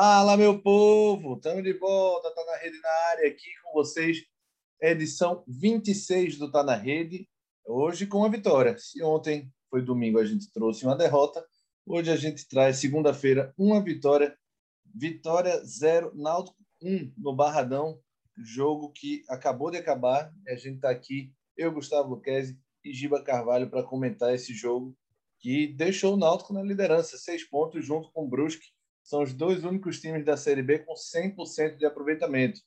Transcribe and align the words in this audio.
Fala, 0.00 0.36
meu 0.36 0.62
povo! 0.62 1.34
Estamos 1.34 1.64
de 1.64 1.72
volta, 1.72 2.32
tá 2.32 2.44
na 2.44 2.56
rede 2.58 2.78
na 2.80 2.88
área 3.10 3.28
aqui 3.30 3.48
com 3.64 3.72
vocês. 3.72 4.18
Edição 4.80 5.42
26 5.48 6.38
do 6.38 6.52
Tá 6.52 6.62
na 6.62 6.76
Rede. 6.76 7.28
Hoje 7.66 8.06
com 8.06 8.24
a 8.24 8.28
vitória. 8.28 8.78
Se 8.78 9.02
ontem 9.02 9.52
foi 9.68 9.82
domingo 9.82 10.20
a 10.20 10.24
gente 10.24 10.52
trouxe 10.52 10.84
uma 10.84 10.94
derrota, 10.94 11.44
hoje 11.84 12.12
a 12.12 12.16
gente 12.16 12.46
traz 12.46 12.76
segunda-feira 12.76 13.52
uma 13.58 13.82
vitória. 13.82 14.38
Vitória 14.94 15.60
0, 15.64 16.12
Náutico 16.14 16.56
1 16.80 17.14
no 17.18 17.34
Barradão. 17.34 18.00
Jogo 18.36 18.92
que 18.92 19.24
acabou 19.28 19.68
de 19.68 19.78
acabar. 19.78 20.32
A 20.46 20.54
gente 20.54 20.76
está 20.76 20.90
aqui, 20.90 21.32
eu, 21.56 21.72
Gustavo 21.72 22.10
Luquezzi 22.10 22.56
e 22.84 22.94
Giba 22.94 23.20
Carvalho, 23.20 23.68
para 23.68 23.82
comentar 23.82 24.32
esse 24.32 24.54
jogo 24.54 24.96
que 25.40 25.66
deixou 25.66 26.14
o 26.14 26.16
Náutico 26.16 26.52
na 26.52 26.62
liderança, 26.62 27.18
seis 27.18 27.42
pontos 27.42 27.84
junto 27.84 28.12
com 28.12 28.26
o 28.26 28.28
Brusque 28.28 28.77
são 29.08 29.22
os 29.22 29.32
dois 29.32 29.64
únicos 29.64 29.98
times 30.02 30.22
da 30.22 30.36
Série 30.36 30.62
B 30.62 30.80
com 30.80 30.92
100% 30.92 31.78
de 31.78 31.86
aproveitamento. 31.86 32.60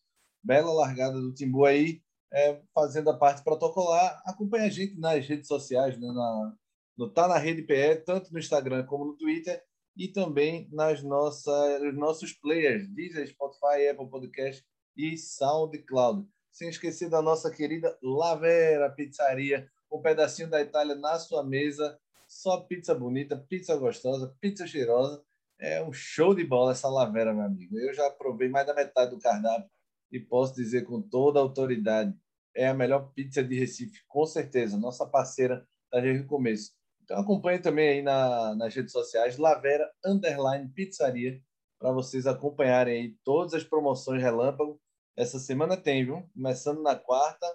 Bela 0.44 0.74
largada 0.74 1.22
do 1.22 1.32
Timbu 1.32 1.66
aí, 1.66 2.02
é, 2.34 2.60
fazendo 2.74 3.12
a 3.12 3.16
parte 3.16 3.44
protocolar. 3.44 4.20
Acompanhe 4.26 4.66
a 4.66 4.70
gente 4.70 5.00
nas 5.00 5.28
redes 5.28 5.48
sociais, 5.48 6.00
né, 6.00 6.08
na, 6.08 6.54
no 6.98 7.12
Tá 7.12 7.28
na 7.28 7.38
Rede 7.38 7.62
PE, 7.62 7.98
tanto 7.98 8.34
no 8.34 8.40
Instagram 8.40 8.84
como 8.88 9.06
no 9.06 9.18
Twitter, 9.18 9.62
e 9.96 10.08
também 10.08 10.68
nas 10.72 11.04
nossas 11.04 11.94
nossos 11.94 12.34
players, 12.34 12.88
Deezer, 12.88 13.28
Spotify, 13.28 13.88
Apple 13.92 14.10
Podcast 14.10 14.66
e 14.98 15.16
SoundCloud. 15.20 16.28
Sem 16.52 16.70
esquecer 16.70 17.08
da 17.08 17.22
nossa 17.22 17.52
querida 17.52 17.96
Lavera 18.02 18.90
Pizzaria, 18.90 19.70
um 19.92 20.02
pedacinho 20.02 20.50
da 20.50 20.60
Itália 20.60 20.96
na 20.96 21.20
sua 21.20 21.44
mesa. 21.44 22.00
Só 22.28 22.62
pizza 22.62 22.96
bonita, 22.96 23.38
pizza 23.38 23.76
gostosa, 23.76 24.36
pizza 24.42 24.66
cheirosa 24.66 25.24
é 25.62 25.84
um 25.84 25.94
show 25.94 26.34
de 26.34 26.44
bola 26.44 26.72
essa 26.72 26.90
lavera, 26.90 27.34
meu 27.34 27.46
amigo. 27.46 27.78
Eu 27.78 27.94
já 27.94 28.10
provei 28.10 28.50
mais 28.50 28.66
da 28.66 28.74
metade 28.74 29.12
do 29.12 29.20
cardápio 29.20 29.70
e 30.12 30.20
posso 30.20 30.56
dizer 30.56 30.84
com 30.84 31.02
toda 31.02 31.40
a 31.40 31.44
autoridade, 31.44 32.14
é 32.56 32.68
a 32.68 32.74
melhor 32.74 33.14
pizza 33.14 33.44
de 33.44 33.58
Recife, 33.58 34.02
com 34.08 34.26
certeza. 34.26 34.78
Nossa 34.78 35.06
parceira 35.06 35.66
desde 35.94 36.24
o 36.24 36.28
começo. 36.28 36.72
Então 37.04 37.20
acompanhe 37.20 37.60
também 37.60 37.90
aí 37.90 38.02
na, 38.02 38.56
nas 38.56 38.74
redes 38.74 38.92
sociais, 38.92 39.38
Lavera 39.38 39.90
Underline 40.04 40.68
Pizzaria, 40.70 41.42
para 41.80 41.92
vocês 41.92 42.26
acompanharem 42.28 42.96
aí 42.96 43.16
todas 43.24 43.54
as 43.54 43.64
promoções 43.64 44.22
relâmpago. 44.22 44.80
Essa 45.16 45.40
semana 45.40 45.78
tem, 45.78 46.06
viu? 46.06 46.28
Começando 46.34 46.82
na 46.82 46.96
quarta, 46.96 47.46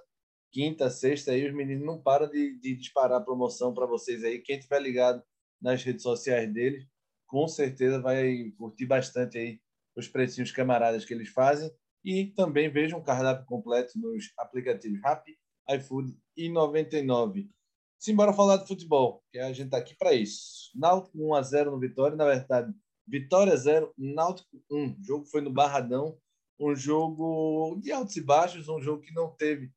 quinta, 0.53 0.91
sexta, 0.91 1.33
aí 1.33 1.47
os 1.47 1.55
meninos 1.55 1.87
não 1.87 2.01
param 2.01 2.29
de, 2.29 2.59
de 2.59 2.77
disparar 2.77 3.25
promoção 3.25 3.75
para 3.75 3.87
vocês 3.87 4.23
aí. 4.25 4.41
Quem 4.41 4.59
tiver 4.59 4.81
ligado 4.81 5.23
nas 5.61 5.83
redes 5.83 6.03
sociais 6.03 6.53
deles, 6.53 6.87
com 7.27 7.47
certeza 7.49 8.01
vai 8.01 8.53
curtir 8.57 8.87
bastante 8.87 9.39
aí 9.39 9.61
os 9.97 10.09
precinhos 10.09 10.53
camaradas 10.53 11.05
que 11.05 11.15
eles 11.15 11.29
fazem 11.29 11.71
e 12.05 12.27
também 12.27 12.71
veja 12.71 12.97
um 12.97 13.03
cardápio 13.03 13.47
completo 13.47 13.99
nos 13.99 14.33
aplicativos 14.39 15.01
Rappi, 15.03 15.37
iFood 15.71 16.17
e 16.37 16.49
99. 16.49 17.51
Simbora 17.99 18.33
falar 18.33 18.59
de 18.59 18.69
futebol, 18.69 19.25
que 19.33 19.39
a 19.39 19.53
gente 19.53 19.67
está 19.67 19.79
aqui 19.79 19.97
para 19.97 20.13
isso. 20.13 20.71
Náutico 20.75 21.19
1 21.19 21.35
a 21.35 21.43
0 21.43 21.71
no 21.71 21.81
Vitória, 21.81 22.17
na 22.17 22.27
verdade, 22.27 22.73
Vitória 23.07 23.57
0, 23.57 23.93
Náutico 23.97 24.63
1. 24.71 24.93
O 25.01 25.05
jogo 25.05 25.25
foi 25.27 25.41
no 25.41 25.51
Barradão, 25.51 26.19
um 26.61 26.75
jogo 26.75 27.79
de 27.83 27.93
altos 27.93 28.17
e 28.17 28.21
baixos, 28.21 28.69
um 28.69 28.81
jogo 28.81 29.03
que 29.03 29.15
não 29.15 29.31
teve 29.31 29.71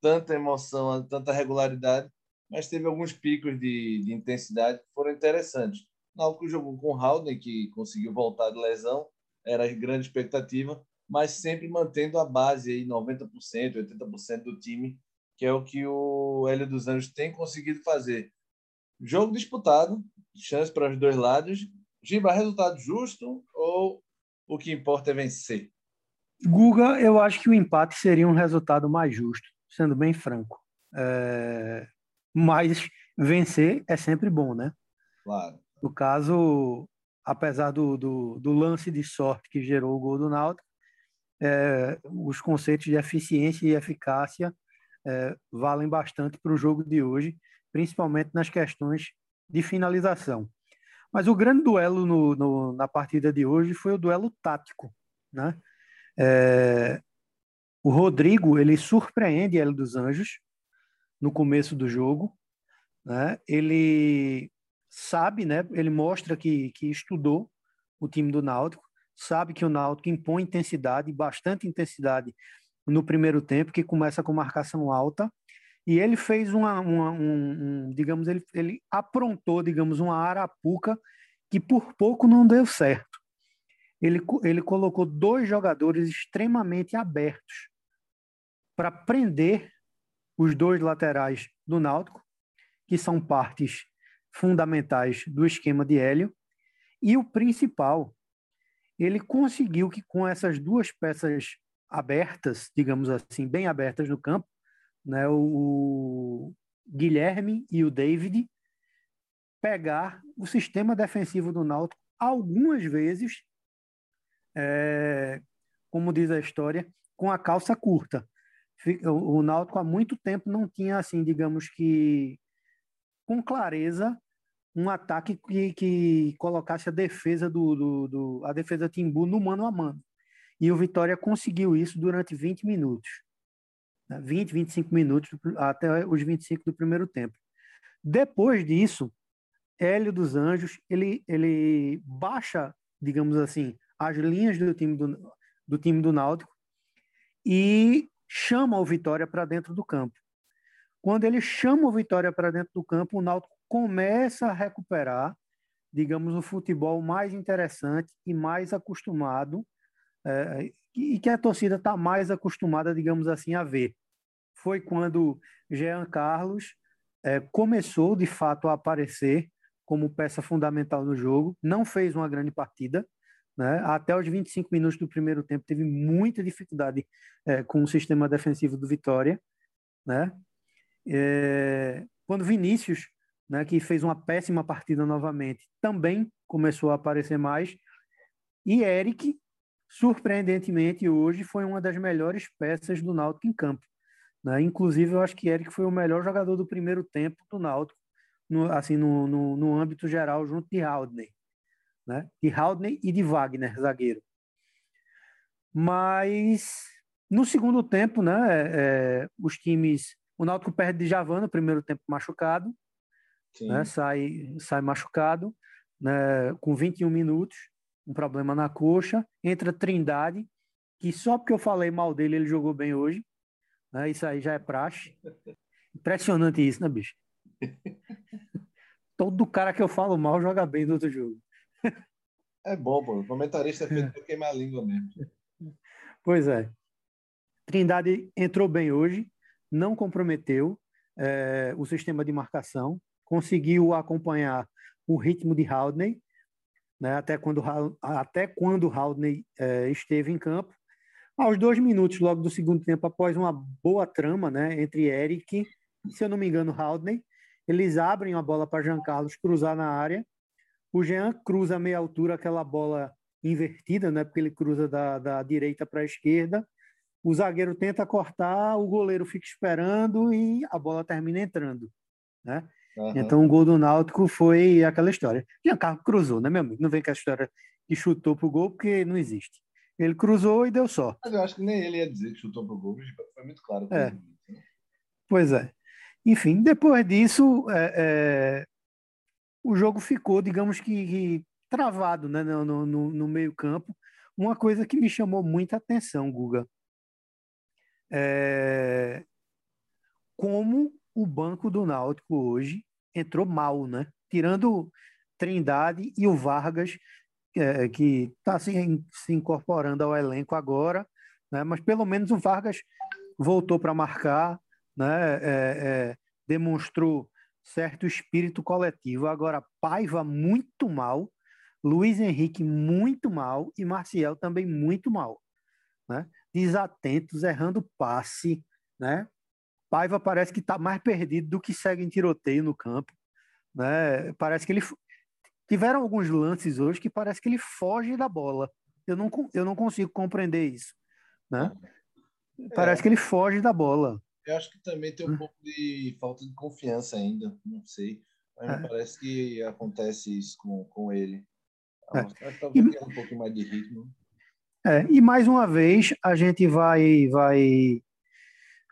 tanta 0.00 0.34
emoção, 0.34 1.06
tanta 1.06 1.32
regularidade, 1.32 2.10
mas 2.50 2.68
teve 2.68 2.86
alguns 2.86 3.12
picos 3.12 3.58
de, 3.58 4.02
de 4.04 4.12
intensidade 4.12 4.78
que 4.78 4.92
foram 4.94 5.12
interessantes. 5.12 5.86
Náutico 6.14 6.48
jogou 6.48 6.76
com 6.78 6.88
o 6.88 7.00
Haldane, 7.00 7.38
que 7.38 7.68
conseguiu 7.68 8.12
voltar 8.12 8.50
de 8.50 8.58
lesão, 8.58 9.06
era 9.46 9.64
a 9.64 9.74
grande 9.74 10.06
expectativa, 10.06 10.84
mas 11.08 11.32
sempre 11.32 11.68
mantendo 11.68 12.18
a 12.18 12.24
base 12.24 12.72
aí 12.72 12.86
90%, 12.86 13.28
80% 13.76 14.42
do 14.44 14.58
time, 14.58 14.98
que 15.36 15.46
é 15.46 15.52
o 15.52 15.64
que 15.64 15.86
o 15.86 16.46
Hélio 16.48 16.68
dos 16.68 16.86
Anjos 16.88 17.12
tem 17.12 17.32
conseguido 17.32 17.82
fazer. 17.82 18.32
Jogo 19.00 19.32
disputado, 19.32 20.02
chance 20.36 20.72
para 20.72 20.90
os 20.90 20.98
dois 20.98 21.16
lados. 21.16 21.68
Giba, 22.02 22.32
resultado 22.32 22.78
justo 22.78 23.44
ou 23.54 24.02
o 24.46 24.58
que 24.58 24.72
importa 24.72 25.10
é 25.10 25.14
vencer? 25.14 25.70
Guga, 26.44 27.00
eu 27.00 27.20
acho 27.20 27.40
que 27.40 27.48
o 27.48 27.54
empate 27.54 27.94
seria 27.94 28.26
um 28.26 28.34
resultado 28.34 28.88
mais 28.88 29.14
justo, 29.14 29.48
sendo 29.70 29.94
bem 29.94 30.12
franco. 30.12 30.60
É... 30.94 31.86
Mas 32.34 32.88
vencer 33.16 33.84
é 33.86 33.96
sempre 33.96 34.28
bom, 34.28 34.54
né? 34.54 34.72
Claro. 35.24 35.61
No 35.82 35.92
caso, 35.92 36.88
apesar 37.24 37.72
do, 37.72 37.96
do, 37.96 38.38
do, 38.38 38.52
lance 38.52 38.90
de 38.90 39.02
sorte 39.02 39.48
que 39.50 39.60
gerou 39.60 39.96
o 39.96 40.00
gol 40.00 40.16
do 40.16 40.28
Náutico, 40.28 40.66
é, 41.40 41.98
os 42.04 42.40
conceitos 42.40 42.86
de 42.86 42.94
eficiência 42.94 43.66
e 43.66 43.74
eficácia 43.74 44.54
é, 45.04 45.36
valem 45.50 45.88
bastante 45.88 46.38
para 46.38 46.52
o 46.52 46.56
jogo 46.56 46.84
de 46.84 47.02
hoje, 47.02 47.36
principalmente 47.72 48.30
nas 48.32 48.48
questões 48.48 49.10
de 49.50 49.60
finalização. 49.60 50.48
Mas 51.12 51.26
o 51.26 51.34
grande 51.34 51.64
duelo 51.64 52.06
no, 52.06 52.36
no, 52.36 52.72
na 52.74 52.86
partida 52.86 53.32
de 53.32 53.44
hoje 53.44 53.74
foi 53.74 53.92
o 53.92 53.98
duelo 53.98 54.32
tático, 54.40 54.94
né? 55.32 55.58
É, 56.16 57.02
o 57.82 57.90
Rodrigo 57.90 58.58
ele 58.58 58.76
surpreende 58.76 59.58
Hélio 59.58 59.72
dos 59.72 59.96
Anjos 59.96 60.38
no 61.20 61.32
começo 61.32 61.74
do 61.74 61.88
jogo, 61.88 62.32
né? 63.04 63.38
Ele 63.48 64.51
sabe, 64.92 65.46
né? 65.46 65.66
Ele 65.72 65.88
mostra 65.88 66.36
que, 66.36 66.70
que 66.72 66.90
estudou 66.90 67.50
o 67.98 68.06
time 68.06 68.30
do 68.30 68.42
Náutico, 68.42 68.84
sabe 69.16 69.54
que 69.54 69.64
o 69.64 69.68
Náutico 69.68 70.10
impõe 70.10 70.42
intensidade, 70.42 71.10
bastante 71.10 71.66
intensidade 71.66 72.34
no 72.86 73.02
primeiro 73.02 73.40
tempo, 73.40 73.72
que 73.72 73.82
começa 73.82 74.22
com 74.22 74.32
marcação 74.32 74.92
alta, 74.92 75.32
e 75.86 75.98
ele 75.98 76.16
fez 76.16 76.52
uma, 76.52 76.78
uma 76.80 77.10
um, 77.10 77.86
um, 77.86 77.94
digamos, 77.94 78.28
ele, 78.28 78.44
ele 78.52 78.82
aprontou, 78.90 79.62
digamos, 79.62 79.98
uma 79.98 80.16
arapuca 80.16 80.98
que 81.50 81.58
por 81.58 81.94
pouco 81.94 82.28
não 82.28 82.46
deu 82.46 82.66
certo. 82.66 83.18
Ele, 84.00 84.20
ele 84.42 84.60
colocou 84.60 85.06
dois 85.06 85.48
jogadores 85.48 86.08
extremamente 86.08 86.96
abertos 86.96 87.68
para 88.76 88.90
prender 88.90 89.70
os 90.36 90.54
dois 90.54 90.80
laterais 90.80 91.48
do 91.66 91.80
Náutico, 91.80 92.22
que 92.86 92.98
são 92.98 93.20
partes 93.20 93.86
fundamentais 94.34 95.24
do 95.26 95.46
esquema 95.46 95.84
de 95.84 95.98
Hélio. 95.98 96.34
E 97.00 97.16
o 97.16 97.24
principal, 97.24 98.14
ele 98.98 99.20
conseguiu 99.20 99.88
que 99.90 100.02
com 100.02 100.26
essas 100.26 100.58
duas 100.58 100.92
peças 100.92 101.56
abertas, 101.88 102.70
digamos 102.76 103.10
assim, 103.10 103.46
bem 103.46 103.66
abertas 103.66 104.08
no 104.08 104.18
campo, 104.18 104.48
né, 105.04 105.28
o 105.28 106.54
Guilherme 106.86 107.66
e 107.70 107.84
o 107.84 107.90
David, 107.90 108.48
pegar 109.60 110.20
o 110.36 110.46
sistema 110.46 110.96
defensivo 110.96 111.52
do 111.52 111.62
Náutico 111.62 112.00
algumas 112.18 112.84
vezes, 112.84 113.42
é, 114.56 115.40
como 115.90 116.12
diz 116.12 116.30
a 116.30 116.38
história, 116.38 116.86
com 117.16 117.30
a 117.30 117.38
calça 117.38 117.76
curta. 117.76 118.26
O 119.04 119.42
Náutico 119.42 119.78
há 119.78 119.84
muito 119.84 120.16
tempo 120.16 120.50
não 120.50 120.68
tinha, 120.68 120.98
assim, 120.98 121.22
digamos 121.22 121.68
que, 121.68 122.40
com 123.24 123.42
clareza 123.42 124.16
um 124.74 124.88
ataque 124.88 125.38
que, 125.48 125.72
que 125.74 126.34
colocasse 126.38 126.88
a 126.88 126.92
defesa 126.92 127.48
do, 127.48 127.74
do, 127.74 128.08
do, 128.08 128.44
a 128.44 128.52
defesa 128.52 128.88
Timbu 128.88 129.26
no 129.26 129.38
mano 129.38 129.66
a 129.66 129.70
mano. 129.70 130.00
E 130.60 130.70
o 130.72 130.76
Vitória 130.76 131.16
conseguiu 131.16 131.76
isso 131.76 131.98
durante 131.98 132.34
20 132.34 132.64
minutos. 132.64 133.08
20, 134.08 134.48
né? 134.48 134.60
25 134.60 134.94
minutos 134.94 135.30
até 135.56 136.06
os 136.06 136.22
25 136.22 136.62
do 136.64 136.72
primeiro 136.72 137.06
tempo. 137.06 137.36
Depois 138.02 138.64
disso, 138.64 139.12
Hélio 139.78 140.12
dos 140.12 140.36
Anjos, 140.36 140.80
ele, 140.88 141.22
ele 141.28 142.00
baixa, 142.04 142.74
digamos 143.00 143.36
assim, 143.36 143.76
as 143.98 144.16
linhas 144.16 144.58
do 144.58 144.74
time 144.74 144.96
do, 144.96 145.32
do 145.66 145.78
time 145.78 146.00
do 146.00 146.12
Náutico 146.12 146.52
e 147.44 148.08
chama 148.28 148.78
o 148.78 148.84
Vitória 148.84 149.26
para 149.26 149.44
dentro 149.44 149.74
do 149.74 149.84
campo. 149.84 150.14
Quando 151.02 151.24
ele 151.24 151.40
chama 151.40 151.88
o 151.88 151.92
Vitória 151.92 152.32
para 152.32 152.52
dentro 152.52 152.70
do 152.72 152.84
campo, 152.84 153.18
o 153.18 153.22
Náutico 153.22 153.52
começa 153.68 154.46
a 154.46 154.52
recuperar, 154.52 155.36
digamos, 155.92 156.34
o 156.34 156.40
futebol 156.40 157.02
mais 157.02 157.34
interessante 157.34 158.12
e 158.24 158.32
mais 158.32 158.72
acostumado, 158.72 159.66
é, 160.24 160.72
e 160.94 161.18
que 161.18 161.28
a 161.28 161.36
torcida 161.36 161.74
está 161.74 161.96
mais 161.96 162.30
acostumada, 162.30 162.94
digamos 162.94 163.26
assim, 163.26 163.54
a 163.54 163.64
ver. 163.64 163.94
Foi 164.54 164.80
quando 164.80 165.40
Jean 165.68 166.06
Carlos 166.06 166.76
é, 167.24 167.40
começou, 167.40 168.14
de 168.14 168.26
fato, 168.26 168.68
a 168.68 168.74
aparecer 168.74 169.48
como 169.84 170.08
peça 170.08 170.40
fundamental 170.40 171.04
no 171.04 171.16
jogo, 171.16 171.56
não 171.60 171.84
fez 171.84 172.14
uma 172.14 172.28
grande 172.28 172.52
partida, 172.52 173.04
né? 173.58 173.80
até 173.84 174.16
os 174.16 174.26
25 174.26 174.68
minutos 174.70 174.98
do 174.98 175.08
primeiro 175.08 175.42
tempo 175.42 175.64
teve 175.66 175.82
muita 175.82 176.44
dificuldade 176.44 177.04
é, 177.44 177.62
com 177.64 177.82
o 177.82 177.88
sistema 177.88 178.28
defensivo 178.28 178.76
do 178.76 178.86
Vitória, 178.86 179.40
né? 180.06 180.32
É, 181.08 182.04
quando 182.26 182.44
Vinícius 182.44 183.08
né, 183.48 183.64
que 183.64 183.78
fez 183.80 184.02
uma 184.02 184.14
péssima 184.14 184.64
partida 184.64 185.04
novamente, 185.04 185.68
também 185.80 186.30
começou 186.46 186.90
a 186.90 186.94
aparecer 186.94 187.38
mais. 187.38 187.76
E 188.64 188.82
Eric, 188.82 189.38
surpreendentemente, 189.88 191.08
hoje 191.08 191.44
foi 191.44 191.64
uma 191.64 191.80
das 191.80 191.96
melhores 191.96 192.48
peças 192.58 193.02
do 193.02 193.12
Náutico 193.12 193.46
em 193.46 193.52
campo. 193.52 193.82
Né? 194.42 194.62
Inclusive, 194.62 195.12
eu 195.12 195.20
acho 195.20 195.36
que 195.36 195.48
Eric 195.48 195.70
foi 195.70 195.84
o 195.84 195.90
melhor 195.90 196.24
jogador 196.24 196.56
do 196.56 196.66
primeiro 196.66 197.04
tempo 197.04 197.36
do 197.50 197.58
Náutico, 197.58 197.98
no, 198.48 198.72
assim, 198.72 198.96
no, 198.96 199.26
no, 199.26 199.56
no 199.56 199.78
âmbito 199.78 200.08
geral, 200.08 200.46
junto 200.46 200.68
de 200.70 200.80
Haldney. 200.82 201.30
Né? 202.06 202.28
De 202.42 202.50
Haldney 202.52 202.98
e 203.02 203.12
de 203.12 203.22
Wagner, 203.22 203.78
zagueiro. 203.78 204.22
Mas 205.74 206.84
no 207.30 207.46
segundo 207.46 207.82
tempo, 207.82 208.22
né, 208.22 208.70
é, 208.74 209.28
os 209.38 209.56
times. 209.56 210.16
O 210.38 210.44
Náutico 210.44 210.72
perde 210.72 211.00
de 211.00 211.06
Javan 211.06 211.40
no 211.40 211.48
primeiro 211.48 211.82
tempo 211.82 212.00
machucado, 212.08 212.74
né, 213.60 213.84
sai, 213.84 214.54
sai 214.58 214.80
machucado, 214.80 215.54
né, 216.00 216.54
com 216.60 216.74
21 216.74 217.10
minutos, 217.10 217.56
um 218.06 218.14
problema 218.14 218.54
na 218.54 218.68
coxa. 218.68 219.26
Entra 219.44 219.72
Trindade, 219.72 220.46
que 220.98 221.12
só 221.12 221.36
porque 221.36 221.52
eu 221.52 221.58
falei 221.58 221.90
mal 221.90 222.14
dele, 222.14 222.36
ele 222.36 222.46
jogou 222.46 222.72
bem 222.72 222.94
hoje. 222.94 223.24
Né, 223.92 224.10
isso 224.10 224.26
aí 224.26 224.40
já 224.40 224.54
é 224.54 224.58
praxe. 224.58 225.16
Impressionante 225.94 226.66
isso, 226.66 226.82
né, 226.82 226.88
bicho? 226.88 227.14
Todo 229.16 229.46
cara 229.46 229.72
que 229.72 229.82
eu 229.82 229.88
falo 229.88 230.16
mal 230.16 230.40
joga 230.40 230.64
bem 230.64 230.86
no 230.86 230.94
outro 230.94 231.10
jogo. 231.10 231.38
É 232.64 232.76
bom, 232.76 233.04
pô. 233.04 233.20
O 233.20 233.26
comentarista 233.26 233.84
é 233.84 233.88
feito 233.88 234.12
para 234.12 234.22
queimar 234.22 234.50
a 234.50 234.54
língua 234.54 234.84
mesmo. 234.84 235.10
Pois 236.24 236.48
é. 236.48 236.70
Trindade 237.66 238.30
entrou 238.36 238.68
bem 238.68 238.92
hoje, 238.92 239.28
não 239.72 239.96
comprometeu 239.96 240.78
é, 241.18 241.74
o 241.78 241.86
sistema 241.86 242.22
de 242.24 242.30
marcação, 242.30 243.00
conseguiu 243.24 243.94
acompanhar 243.94 244.68
o 245.06 245.16
ritmo 245.16 245.54
de 245.54 245.66
Haldney, 245.66 246.20
né, 247.00 247.14
até 247.14 247.38
quando 247.38 247.62
até 248.00 248.46
quando 248.46 248.92
Haldney 248.92 249.44
é, 249.58 249.90
esteve 249.90 250.30
em 250.30 250.38
campo. 250.38 250.72
Aos 251.36 251.58
dois 251.58 251.78
minutos, 251.78 252.20
logo 252.20 252.42
do 252.42 252.50
segundo 252.50 252.84
tempo, 252.84 253.06
após 253.06 253.36
uma 253.36 253.52
boa 253.82 254.06
trama 254.06 254.50
né, 254.50 254.80
entre 254.80 255.06
Eric 255.06 255.66
e, 256.06 256.10
se 256.12 256.22
eu 256.22 256.28
não 256.28 256.36
me 256.36 256.46
engano, 256.46 256.74
Haldney, 256.76 257.24
eles 257.66 257.96
abrem 257.96 258.34
a 258.34 258.42
bola 258.42 258.66
para 258.66 258.82
Jean 258.82 259.00
Carlos 259.00 259.36
cruzar 259.36 259.74
na 259.74 259.88
área. 259.88 260.24
O 260.92 261.02
Jean 261.02 261.32
cruza 261.44 261.76
a 261.76 261.78
meia 261.78 261.96
altura, 261.96 262.34
aquela 262.34 262.62
bola 262.62 263.10
invertida, 263.42 264.10
né, 264.10 264.22
porque 264.22 264.38
ele 264.38 264.50
cruza 264.50 264.86
da, 264.86 265.18
da 265.18 265.42
direita 265.42 265.86
para 265.86 266.02
a 266.02 266.04
esquerda 266.04 266.66
o 267.22 267.34
zagueiro 267.34 267.74
tenta 267.74 268.04
cortar, 268.04 268.76
o 268.76 268.86
goleiro 268.86 269.24
fica 269.24 269.46
esperando 269.46 270.32
e 270.32 270.62
a 270.70 270.78
bola 270.78 271.04
termina 271.04 271.40
entrando, 271.40 271.90
né? 272.44 272.68
Uhum. 272.96 273.12
Então 273.16 273.44
o 273.44 273.48
gol 273.48 273.64
do 273.64 273.78
Náutico 273.78 274.28
foi 274.28 274.84
aquela 274.84 275.10
história. 275.10 275.46
Giancarlo 275.64 276.02
cruzou, 276.02 276.40
né, 276.40 276.50
meu 276.50 276.60
amigo? 276.60 276.82
Não 276.82 276.90
vem 276.90 277.02
com 277.02 277.10
a 277.10 277.14
história 277.14 277.50
que 277.86 277.96
chutou 277.96 278.36
pro 278.36 278.50
gol, 278.50 278.70
porque 278.70 279.04
não 279.04 279.16
existe. 279.16 279.62
Ele 279.98 280.14
cruzou 280.14 280.66
e 280.66 280.70
deu 280.70 280.88
só. 280.88 281.16
Mas 281.24 281.32
eu 281.32 281.42
acho 281.42 281.54
que 281.56 281.62
nem 281.62 281.84
ele 281.84 281.98
ia 281.98 282.10
dizer 282.10 282.32
que 282.32 282.40
chutou 282.40 282.66
pro 282.66 282.76
gol, 282.76 282.96
foi 283.34 283.44
muito 283.44 283.62
claro. 283.62 283.88
É. 283.90 284.10
Né? 284.10 284.20
Pois 285.28 285.52
é. 285.52 285.72
Enfim, 286.24 286.62
depois 286.62 287.06
disso, 287.06 287.66
é, 287.70 287.94
é, 287.96 288.66
o 289.64 289.74
jogo 289.74 289.98
ficou, 290.00 290.42
digamos 290.42 290.80
que, 290.80 291.06
que 291.06 291.44
travado 291.70 292.28
né, 292.28 292.42
no, 292.42 292.64
no, 292.64 293.10
no 293.10 293.28
meio 293.28 293.52
campo. 293.54 293.96
Uma 294.36 294.56
coisa 294.56 294.86
que 294.86 294.96
me 294.96 295.08
chamou 295.08 295.42
muita 295.42 295.76
atenção, 295.76 296.30
Guga, 296.30 296.66
é, 298.12 299.24
como 300.36 300.92
o 301.14 301.26
banco 301.26 301.70
do 301.70 301.86
Náutico 301.86 302.36
hoje 302.36 302.84
entrou 303.14 303.46
mal, 303.46 303.86
né? 303.86 304.06
Tirando 304.30 304.90
Trindade 305.38 306.12
e 306.16 306.26
o 306.26 306.36
Vargas, 306.36 306.98
é, 307.56 307.88
que 307.88 308.32
está 308.38 308.58
se, 308.58 308.72
se, 309.12 309.32
incorporando 309.32 310.04
ao 310.04 310.16
elenco 310.16 310.54
agora, 310.54 311.06
né? 311.50 311.64
mas 311.64 311.80
pelo 311.80 312.04
menos 312.04 312.30
o 312.30 312.38
Vargas 312.38 312.78
voltou 313.38 313.78
para 313.78 313.92
marcar, 313.94 314.58
né? 314.96 315.34
É, 315.34 315.40
é, 315.42 316.16
demonstrou 316.46 317.30
certo 317.62 318.06
espírito 318.06 318.62
coletivo. 318.62 319.26
Agora, 319.26 319.64
Paiva 319.80 320.24
muito 320.24 320.88
mal, 320.88 321.30
Luiz 321.82 322.20
Henrique 322.20 322.62
muito 322.62 323.30
mal 323.30 323.72
e 323.78 323.84
Marcial 323.84 324.36
também 324.36 324.66
muito 324.66 325.10
mal. 325.10 325.40
Né? 326.08 326.26
Desatentos, 326.52 327.42
errando 327.42 327.88
passe, 327.96 328.62
né? 328.98 329.28
Paiva 329.90 330.18
parece 330.18 330.52
que 330.52 330.60
está 330.60 330.78
mais 330.78 331.00
perdido 331.02 331.48
do 331.48 331.60
que 331.60 331.74
segue 331.74 332.02
em 332.02 332.08
tiroteio 332.08 332.64
no 332.64 332.74
campo, 332.74 333.12
né? 333.74 334.32
Parece 334.34 334.66
que 334.66 334.72
ele 334.72 334.82
tiveram 335.68 336.02
alguns 336.02 336.28
lances 336.30 336.78
hoje 336.78 337.00
que 337.00 337.10
parece 337.10 337.40
que 337.40 337.48
ele 337.48 337.58
foge 337.58 338.16
da 338.16 338.28
bola. 338.28 338.70
Eu 339.06 339.16
não, 339.16 339.30
eu 339.52 339.64
não 339.64 339.74
consigo 339.74 340.10
compreender 340.10 340.68
isso, 340.68 340.94
né? 341.50 341.72
É. 342.58 342.74
Parece 342.74 343.02
que 343.02 343.08
ele 343.08 343.16
foge 343.16 343.60
da 343.60 343.72
bola. 343.72 344.20
Eu 344.46 344.56
acho 344.56 344.70
que 344.70 344.78
também 344.82 345.14
tem 345.14 345.28
um 345.28 345.32
hum. 345.32 345.38
pouco 345.38 345.54
de 345.62 346.16
falta 346.20 346.44
de 346.44 346.52
confiança 346.54 347.16
ainda, 347.16 347.56
não 347.64 347.84
sei. 347.86 348.22
Mas 348.56 348.70
é. 348.70 348.88
parece 348.88 349.18
que 349.18 349.62
acontece 349.62 350.38
isso 350.38 350.56
com, 350.58 350.84
com 350.84 351.12
ele. 351.12 351.44
É. 352.14 352.52
Talvez 352.58 352.86
e... 352.86 352.98
um 352.98 353.14
pouco 353.14 353.36
mais 353.36 353.54
de 353.54 353.62
ritmo. 353.62 354.10
É, 354.84 355.06
e 355.10 355.20
mais 355.20 355.46
uma 355.46 355.66
vez 355.66 356.12
a 356.24 356.34
gente 356.34 356.66
vai, 356.66 357.28
vai 357.28 358.02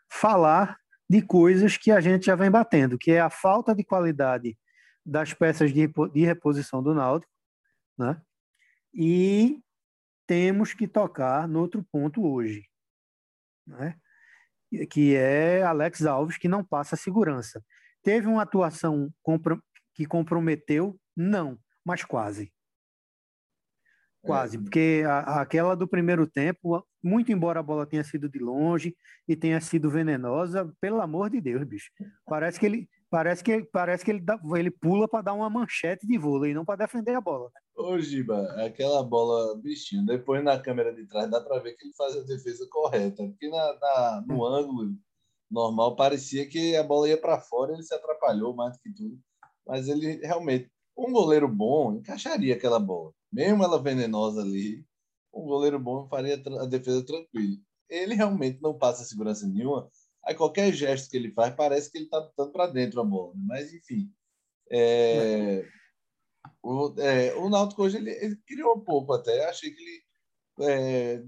falar 0.08 0.78
de 1.08 1.20
coisas 1.20 1.76
que 1.76 1.90
a 1.90 2.00
gente 2.00 2.26
já 2.26 2.36
vem 2.36 2.50
batendo, 2.50 2.96
que 2.96 3.10
é 3.10 3.20
a 3.20 3.30
falta 3.30 3.74
de 3.74 3.82
qualidade 3.82 4.56
das 5.04 5.34
peças 5.34 5.72
de, 5.72 5.88
de 6.12 6.20
reposição 6.24 6.82
do 6.82 6.94
Náutico, 6.94 7.32
né? 7.98 8.20
E 8.94 9.60
temos 10.26 10.72
que 10.72 10.86
tocar 10.86 11.48
no 11.48 11.60
outro 11.60 11.84
ponto 11.90 12.24
hoje, 12.24 12.68
né? 13.66 13.96
que 14.88 15.16
é 15.16 15.62
Alex 15.62 16.06
Alves, 16.06 16.38
que 16.38 16.48
não 16.48 16.64
passa 16.64 16.94
segurança. 16.94 17.64
Teve 18.02 18.28
uma 18.28 18.42
atuação 18.42 19.12
que 19.94 20.06
comprometeu? 20.06 20.98
Não, 21.16 21.58
mas 21.84 22.04
quase. 22.04 22.52
Quase, 24.22 24.56
é. 24.56 24.60
porque 24.60 25.02
a, 25.06 25.40
aquela 25.40 25.74
do 25.74 25.88
primeiro 25.88 26.26
tempo, 26.26 26.84
muito 27.02 27.32
embora 27.32 27.60
a 27.60 27.62
bola 27.62 27.86
tenha 27.86 28.04
sido 28.04 28.28
de 28.28 28.38
longe 28.38 28.94
e 29.26 29.34
tenha 29.34 29.60
sido 29.60 29.90
venenosa, 29.90 30.70
pelo 30.80 31.00
amor 31.00 31.30
de 31.30 31.40
Deus, 31.40 31.64
bicho. 31.64 31.90
Parece 32.26 32.60
que 32.60 32.66
ele, 32.66 32.88
parece 33.08 33.42
que, 33.42 33.62
parece 33.64 34.04
que 34.04 34.10
ele, 34.10 34.20
dá, 34.20 34.38
ele 34.54 34.70
pula 34.70 35.08
para 35.08 35.22
dar 35.22 35.32
uma 35.32 35.48
manchete 35.48 36.06
de 36.06 36.18
vôlei, 36.18 36.52
não 36.52 36.64
para 36.64 36.84
defender 36.84 37.14
a 37.14 37.20
bola. 37.20 37.50
Né? 37.54 37.60
Ô, 37.76 37.98
Giba, 37.98 38.42
aquela 38.62 39.02
bola, 39.02 39.56
bichinho, 39.58 40.04
depois 40.04 40.44
na 40.44 40.58
câmera 40.58 40.92
de 40.92 41.06
trás 41.06 41.30
dá 41.30 41.40
para 41.40 41.58
ver 41.60 41.72
que 41.74 41.86
ele 41.86 41.94
faz 41.96 42.14
a 42.16 42.22
defesa 42.22 42.66
correta, 42.70 43.24
porque 43.24 43.48
na, 43.48 43.78
na 43.80 44.24
no 44.26 44.40
hum. 44.40 44.44
ângulo 44.44 44.94
normal 45.50 45.96
parecia 45.96 46.46
que 46.46 46.76
a 46.76 46.82
bola 46.82 47.08
ia 47.08 47.18
para 47.18 47.40
fora, 47.40 47.72
ele 47.72 47.82
se 47.82 47.94
atrapalhou 47.94 48.54
mais 48.54 48.74
do 48.74 48.80
que 48.80 48.92
tudo. 48.92 49.18
Mas 49.66 49.88
ele 49.88 50.16
realmente, 50.24 50.70
um 51.08 51.12
goleiro 51.12 51.48
bom 51.48 51.94
encaixaria 51.94 52.54
aquela 52.54 52.78
bola 52.78 53.12
mesmo 53.32 53.62
ela 53.62 53.80
venenosa 53.80 54.42
ali, 54.42 54.84
um 55.32 55.44
goleiro 55.44 55.78
bom 55.78 56.08
faria 56.08 56.34
a 56.34 56.66
defesa 56.66 57.04
tranquila. 57.04 57.56
Ele 57.88 58.14
realmente 58.14 58.60
não 58.60 58.76
passa 58.76 59.04
segurança 59.04 59.46
nenhuma. 59.46 59.88
Aí 60.24 60.34
qualquer 60.34 60.72
gesto 60.72 61.10
que 61.10 61.16
ele 61.16 61.32
faz 61.32 61.54
parece 61.54 61.90
que 61.90 61.98
ele 61.98 62.04
está 62.06 62.20
botando 62.20 62.52
para 62.52 62.66
dentro 62.66 63.00
a 63.00 63.04
bola. 63.04 63.32
Mas 63.36 63.72
enfim, 63.72 64.12
é... 64.70 65.64
o, 66.62 66.94
é, 66.98 67.34
o 67.34 67.48
Náutico 67.48 67.82
hoje 67.82 67.98
ele, 67.98 68.10
ele, 68.10 68.36
criou 68.46 68.76
um 68.76 68.80
pouco 68.80 69.12
até. 69.12 69.48
Achei 69.48 69.70
que 69.70 69.80
ele 69.80 70.02
é... 70.60 71.22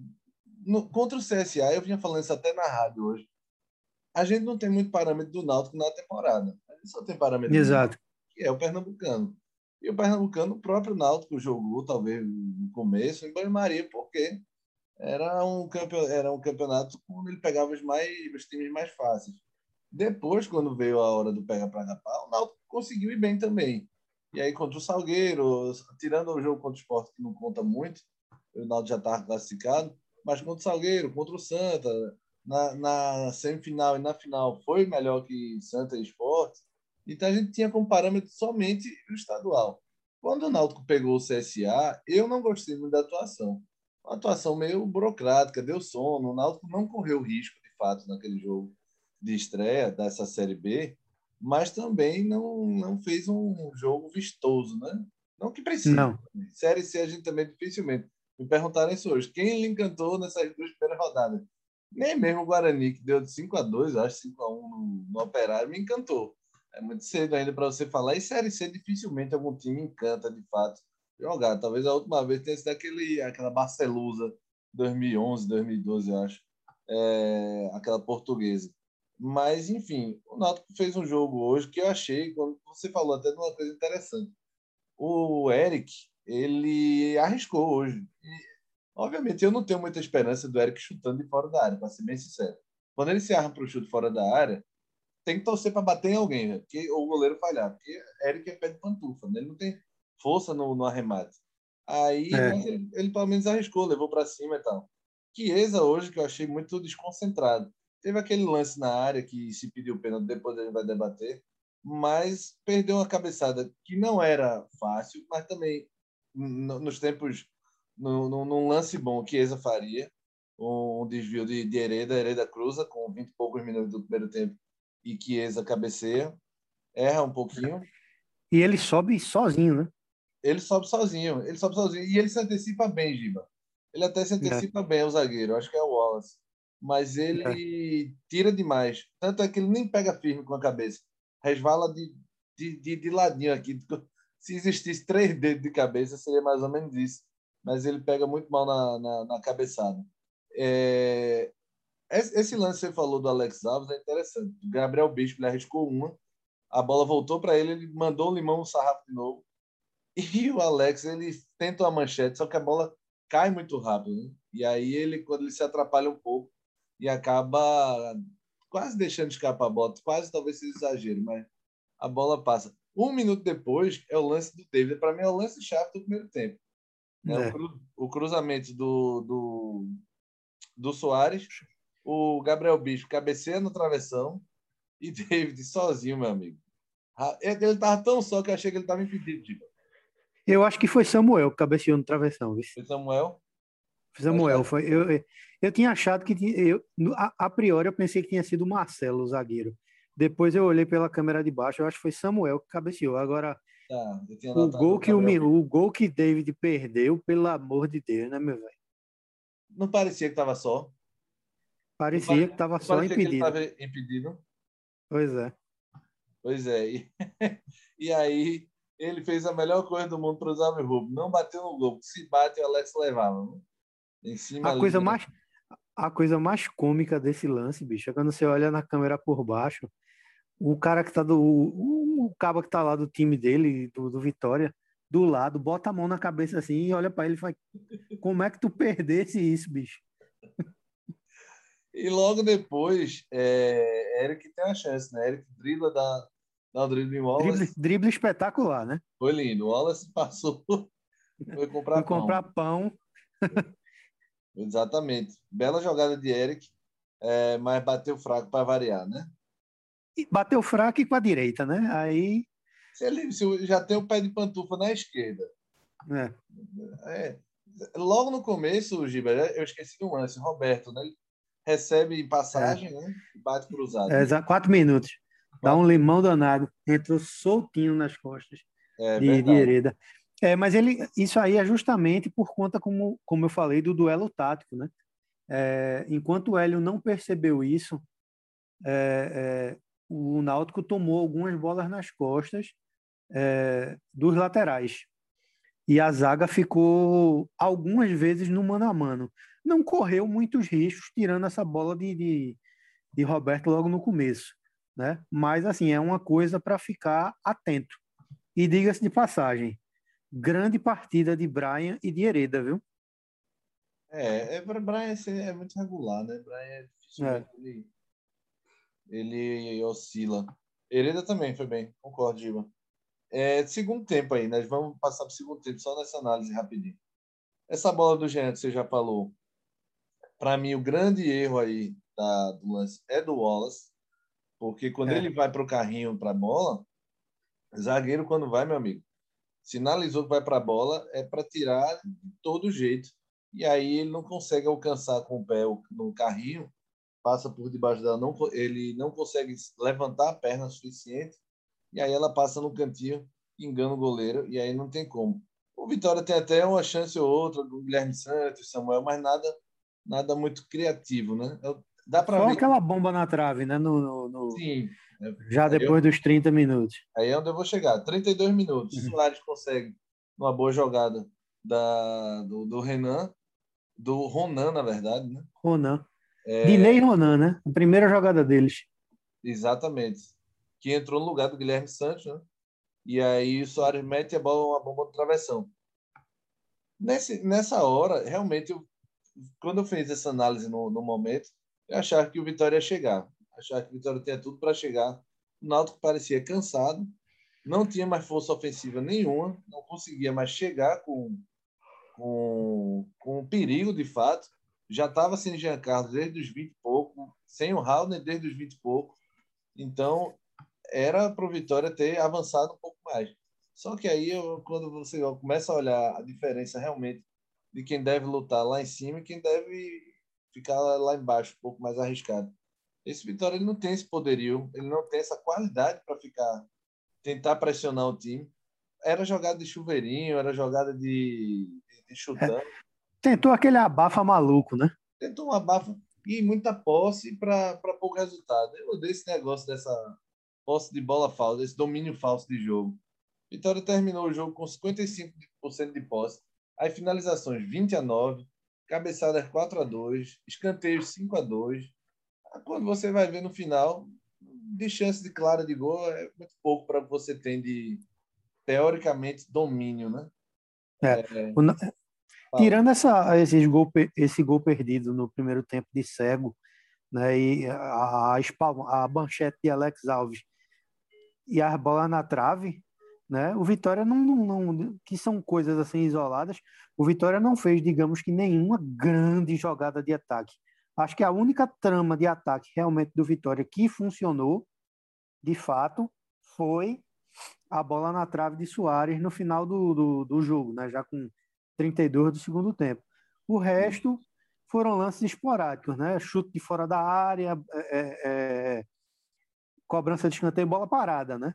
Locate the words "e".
9.83-9.91, 24.33-24.41, 33.97-33.99, 35.97-36.03, 68.17-68.21, 88.23-88.29, 104.57-104.63, 123.29-123.33, 125.05-125.19, 128.51-128.61, 132.05-132.19, 160.17-160.51, 164.53-164.65, 167.01-167.09, 185.01-185.11, 216.91-217.13, 217.97-218.13, 236.87-236.95, 237.35-237.39, 241.95-242.09, 260.17-260.27, 261.01-261.07, 295.93-296.01, 308.57-308.67, 312.03-312.11, 343.55-343.65, 351.93-352.01, 354.49-354.59, 383.07-383.21, 406.71-406.77, 408.73-408.79, 419.19-419.23, 436.27-436.43, 467.39-467.67, 471.47-471.61, 500.65-500.69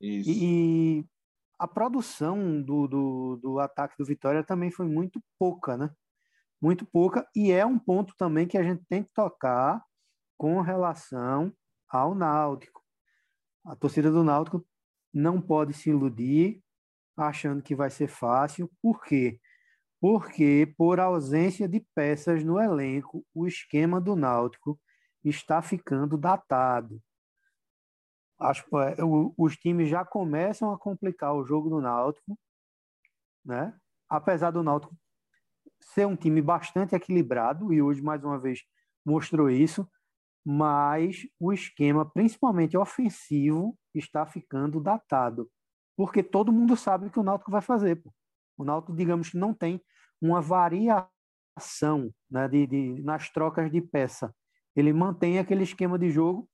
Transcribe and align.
Isso. 0.00 0.28
E 0.28 1.06
a 1.56 1.68
produção 1.68 2.60
do, 2.60 2.88
do, 2.88 3.36
do 3.36 3.58
ataque 3.60 3.94
do 3.96 4.04
Vitória 4.04 4.42
também 4.42 4.72
foi 4.72 4.88
muito 4.88 5.22
pouca, 5.38 5.76
né? 5.76 5.88
Muito 6.60 6.84
pouca, 6.84 7.24
e 7.32 7.52
é 7.52 7.64
um 7.64 7.78
ponto 7.78 8.12
também 8.18 8.48
que 8.48 8.58
a 8.58 8.62
gente 8.64 8.84
tem 8.88 9.04
que 9.04 9.10
tocar 9.14 9.80
com 10.36 10.60
relação 10.62 11.54
ao 11.88 12.12
Náutico. 12.12 12.82
A 13.64 13.76
torcida 13.76 14.10
do 14.10 14.24
Náutico 14.24 14.66
não 15.12 15.40
pode 15.40 15.74
se 15.74 15.90
iludir 15.90 16.60
achando 17.16 17.62
que 17.62 17.76
vai 17.76 17.88
ser 17.88 18.08
fácil, 18.08 18.68
por 18.82 19.04
quê? 19.04 19.38
Porque, 20.00 20.74
por 20.76 20.98
ausência 20.98 21.68
de 21.68 21.86
peças 21.94 22.42
no 22.42 22.60
elenco, 22.60 23.24
o 23.32 23.46
esquema 23.46 24.00
do 24.00 24.16
Náutico 24.16 24.76
está 25.24 25.62
ficando 25.62 26.18
datado 26.18 27.00
acho 28.38 28.64
que 28.68 28.76
é, 28.76 28.96
os 29.36 29.56
times 29.56 29.88
já 29.88 30.04
começam 30.04 30.72
a 30.72 30.78
complicar 30.78 31.34
o 31.34 31.44
jogo 31.44 31.70
do 31.70 31.80
Náutico, 31.80 32.38
né? 33.44 33.76
Apesar 34.08 34.50
do 34.50 34.62
Náutico 34.62 34.96
ser 35.80 36.06
um 36.06 36.16
time 36.16 36.40
bastante 36.40 36.94
equilibrado 36.94 37.72
e 37.72 37.82
hoje 37.82 38.02
mais 38.02 38.22
uma 38.24 38.38
vez 38.38 38.62
mostrou 39.04 39.50
isso, 39.50 39.88
mas 40.44 41.26
o 41.38 41.52
esquema, 41.52 42.04
principalmente 42.04 42.76
ofensivo, 42.76 43.76
está 43.94 44.26
ficando 44.26 44.80
datado, 44.80 45.50
porque 45.96 46.22
todo 46.22 46.52
mundo 46.52 46.76
sabe 46.76 47.06
o 47.06 47.10
que 47.10 47.18
o 47.18 47.22
Náutico 47.22 47.50
vai 47.50 47.62
fazer. 47.62 47.96
Pô. 47.96 48.12
O 48.56 48.64
Náutico, 48.64 48.94
digamos 48.94 49.30
que 49.30 49.38
não 49.38 49.54
tem 49.54 49.80
uma 50.20 50.40
variação 50.40 51.10
né, 52.30 52.48
de, 52.48 52.66
de, 52.66 53.02
nas 53.02 53.30
trocas 53.30 53.70
de 53.70 53.80
peça. 53.80 54.34
Ele 54.76 54.92
mantém 54.92 55.38
aquele 55.38 55.62
esquema 55.62 55.98
de 55.98 56.10
jogo 56.10 56.48